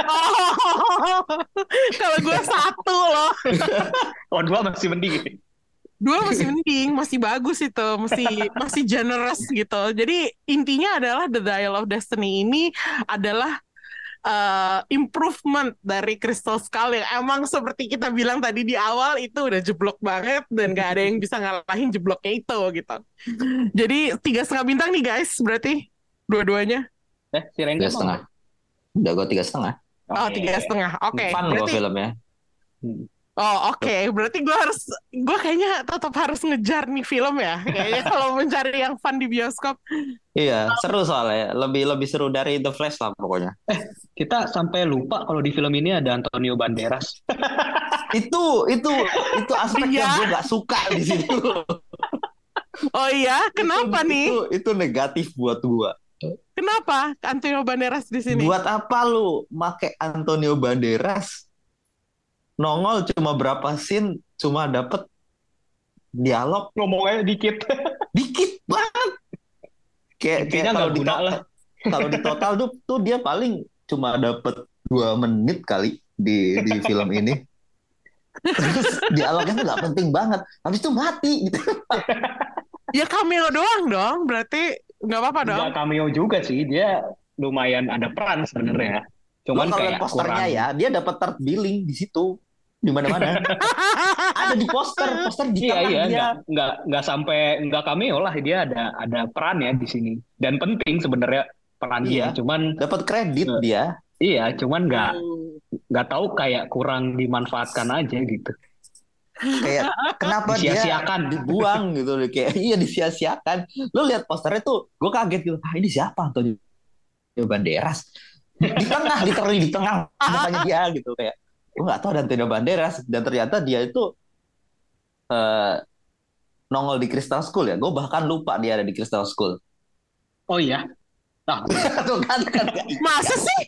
[0.08, 1.22] Oh,
[2.02, 3.32] kalau gue satu loh.
[4.34, 5.38] Oh dua masih mending.
[5.96, 9.82] Dua masih mending, masih bagus itu, masih masih generous gitu.
[9.96, 12.70] Jadi intinya adalah The Dial of Destiny ini
[13.08, 13.64] adalah
[14.26, 19.62] uh, improvement dari Crystal Skull yang emang seperti kita bilang tadi di awal itu udah
[19.64, 22.96] jeblok banget dan gak ada yang bisa ngalahin jebloknya itu gitu.
[23.72, 25.88] Jadi tiga setengah bintang nih guys, berarti
[26.28, 26.90] dua-duanya.
[27.32, 28.20] Eh, si Rengga Tiga setengah.
[28.96, 29.74] Udah gue tiga setengah.
[30.06, 31.26] Oh tiga setengah, oke.
[31.34, 32.10] Fun kok berarti filmnya.
[33.36, 37.60] Oh oke, berarti gue harus, gue kayaknya tetap harus ngejar nih film ya.
[37.62, 39.76] Kayaknya kalau mencari yang fun di bioskop.
[40.32, 41.52] Iya, seru soalnya.
[41.52, 43.52] Lebih lebih seru dari The Flash lah pokoknya.
[44.16, 47.12] Kita sampai lupa kalau di film ini ada Antonio Banderas.
[48.16, 48.88] Itu itu
[49.36, 50.00] itu aspek Iya.
[50.00, 51.36] yang gue gak suka di situ.
[52.92, 54.26] Oh iya, kenapa Itu- nih?
[54.32, 55.92] Itu, itu negatif buat gue.
[56.56, 58.48] Kenapa Antonio Banderas di sini?
[58.48, 61.45] Buat apa lu make Antonio Banderas
[62.56, 65.08] nongol cuma berapa scene cuma dapet
[66.16, 67.60] dialog Ngomongnya dikit.
[68.18, 69.12] dikit banget.
[70.16, 71.38] Kayak kayak kalau di total, lah.
[71.84, 74.56] kalau di total tuh, tuh dia paling cuma dapet
[74.88, 77.44] dua menit kali di di film ini.
[78.40, 80.42] Terus dialognya tuh nggak penting banget.
[80.64, 81.60] Habis itu mati gitu.
[82.96, 85.60] Ya cameo doang dong, berarti nggak apa-apa dong.
[85.68, 86.64] Nggak cameo juga sih.
[86.64, 87.04] Dia
[87.36, 89.04] lumayan ada peran sebenarnya.
[89.46, 90.58] Cuman kalau kayak posternya kurang.
[90.58, 92.40] ya, dia dapat third billing di situ.
[92.86, 93.42] Di mana-mana.
[94.40, 96.06] ada di poster, poster di Iya iya dia.
[96.06, 100.56] nggak nggak nggak sampai nggak cameo lah dia ada ada peran ya di sini dan
[100.56, 102.30] penting sebenarnya peran Iya.
[102.30, 103.60] dia cuman Dapat kredit Iya.
[103.60, 103.84] dia.
[104.18, 105.58] iya cuman nggak Hmm.
[105.90, 108.54] nggak tahu kayak kurang dimanfaatkan aja gitu
[109.36, 111.22] Kayak kenapa dia Disia-siakan.
[111.28, 113.58] dibuang gitu kayak iya disia-siakan.
[113.92, 115.58] Lu lihat posternya tuh, gue kaget gitu.
[115.60, 116.56] Ah, ini siapa Antonio
[117.36, 118.16] Banderas?
[118.56, 121.36] Di tengah, literally di tengah mukanya dia gitu kayak.
[121.76, 124.16] Gue nggak tahu ada Antonio Banderas dan ternyata dia itu
[125.28, 125.76] eh
[126.66, 127.76] nongol di Crystal School ya.
[127.76, 129.60] Gue bahkan lupa dia ada di Crystal School.
[130.46, 130.86] oh iya
[131.46, 131.62] nah
[132.08, 132.66] Tuh kan, kan
[133.02, 133.62] Masa sih?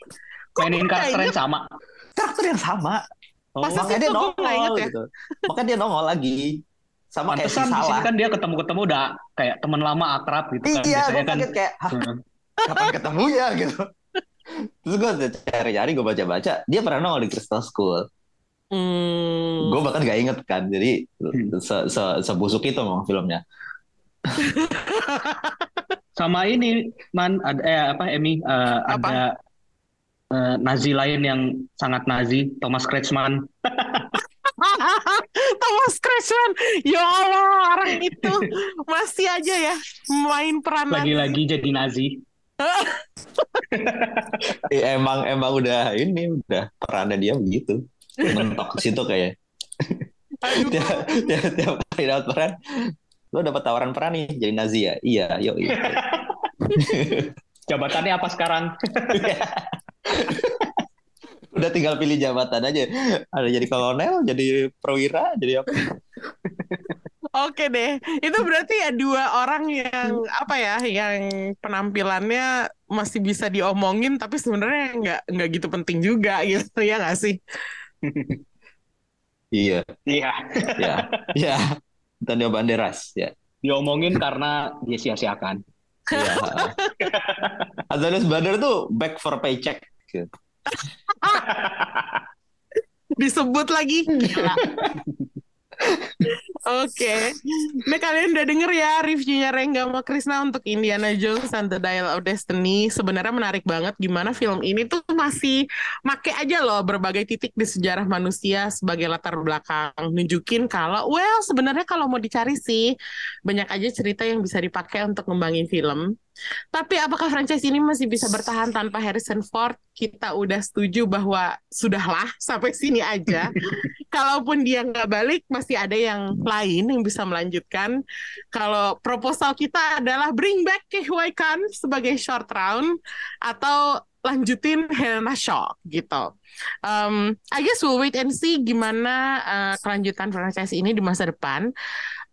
[0.53, 1.37] Kok mainin karakternya inget?
[1.37, 1.59] sama
[2.13, 2.95] karakter yang sama.
[3.53, 4.85] oh, Masa Makanya dia nongol ya?
[4.85, 5.01] gitu.
[5.45, 6.37] Makanya dia nongol lagi.
[7.07, 8.01] Sama kayak si pantesan di sini Salah.
[8.05, 11.51] kan dia ketemu-ketemu udah kayak teman lama akrab gitu kan Iya, gue biasanya kan kaget
[11.53, 12.15] kayak, "Hah, Hmm.
[12.57, 13.81] kapan ketemunya gitu.
[14.81, 15.11] Terus gue
[15.43, 18.07] cari-cari, gue baca-baca, dia pernah nongol di Crystal School.
[18.67, 19.71] Hmm.
[19.71, 21.55] Gue bahkan gak inget kan, jadi Hmm.
[21.59, 23.43] se se sebusuk itu memang filmnya.
[26.17, 28.97] sama ini man ada eh apa Emmy eh, Apa?
[28.97, 29.17] ada
[30.33, 31.41] eh, Nazi lain yang
[31.77, 33.45] sangat Nazi Thomas Kretschmann
[35.61, 37.45] Thomas Kretschmann, ya Allah
[37.77, 38.33] orang itu
[38.89, 39.75] masih aja ya
[40.25, 41.05] main peranan.
[41.05, 42.17] lagi-lagi jadi Nazi
[44.73, 47.85] Eh, emang emang udah ini udah perannya dia begitu.
[48.17, 49.37] Mentok ke situ kayak.
[50.37, 52.51] Tiap, tiap, tiap kali dapat peran,
[53.33, 54.93] lo dapat tawaran peran nih jadi Nazi ya?
[55.01, 55.57] Iya, yuk.
[55.57, 55.73] Iya.
[57.73, 58.77] jabatannya apa sekarang
[61.57, 62.85] Udah tinggal pilih jabatan aja.
[63.33, 65.73] Ada jadi kolonel, jadi perwira, jadi apa?
[67.45, 74.17] Oke deh, itu berarti ya dua orang yang apa ya, yang penampilannya masih bisa diomongin,
[74.17, 77.35] tapi sebenarnya nggak nggak gitu penting juga gitu ya nggak sih?
[79.47, 80.43] Iya, iya
[80.75, 80.95] ya,
[81.31, 81.55] ya.
[82.19, 83.31] Antonio Banderas, ya.
[83.63, 85.63] diomongin karena dia sia-siakan
[86.11, 86.35] Iya.
[87.91, 89.79] Antonio Banderas tuh back for paycheck.
[90.07, 90.31] gitu.
[93.19, 94.03] Disebut lagi.
[96.67, 97.31] Oke,
[97.87, 102.11] nah kalian udah denger ya reviewnya Rengga sama Krisna untuk Indiana Jones and the Dial
[102.11, 102.91] of Destiny.
[102.91, 105.63] Sebenarnya menarik banget gimana film ini tuh masih
[106.03, 109.95] make aja loh berbagai titik di sejarah manusia sebagai latar belakang.
[110.11, 112.99] Nunjukin kalau, well sebenarnya kalau mau dicari sih
[113.47, 116.19] banyak aja cerita yang bisa dipakai untuk ngembangin film.
[116.69, 119.75] Tapi apakah franchise ini masih bisa bertahan tanpa Harrison Ford?
[119.97, 123.49] Kita udah setuju bahwa sudahlah sampai sini aja.
[124.15, 128.05] Kalaupun dia nggak balik, masih ada yang lain yang bisa melanjutkan.
[128.53, 133.01] Kalau proposal kita adalah bring back Ke Huy Quan sebagai short round
[133.41, 136.35] atau lanjutin Helena Shaw gitu.
[136.83, 141.71] Um, I guess we'll wait and see gimana uh, kelanjutan franchise ini di masa depan.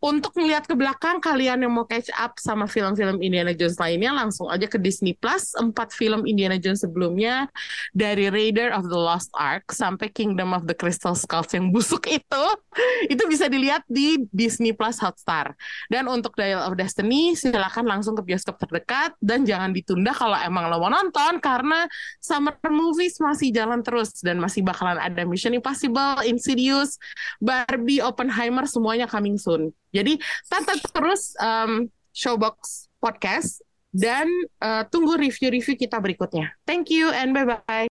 [0.04, 4.52] Untuk melihat ke belakang, kalian yang mau catch up sama film-film Indiana Jones lainnya, langsung
[4.52, 5.56] aja ke Disney Plus.
[5.56, 7.48] Empat film Indiana Jones sebelumnya,
[7.96, 12.44] dari Raider of the Lost Ark sampai Kingdom of the Crystal Skulls yang busuk itu,
[13.16, 15.56] itu bisa dilihat di Disney Plus Hotstar.
[15.88, 20.68] Dan untuk Dial of Destiny, silakan langsung ke bioskop terdekat dan jangan ditunda kalau emang
[20.68, 21.88] lo mau nonton karena
[22.20, 27.00] summer movies masih jalan terus dan masih bakalan ada Mission Impossible, Insidious,
[27.40, 29.72] Barbie, Oppenheimer semuanya coming soon.
[29.94, 30.18] Jadi
[30.50, 33.62] tonton terus um, Showbox Podcast
[33.94, 34.26] dan
[34.58, 36.50] uh, tunggu review-review kita berikutnya.
[36.66, 37.93] Thank you and bye-bye.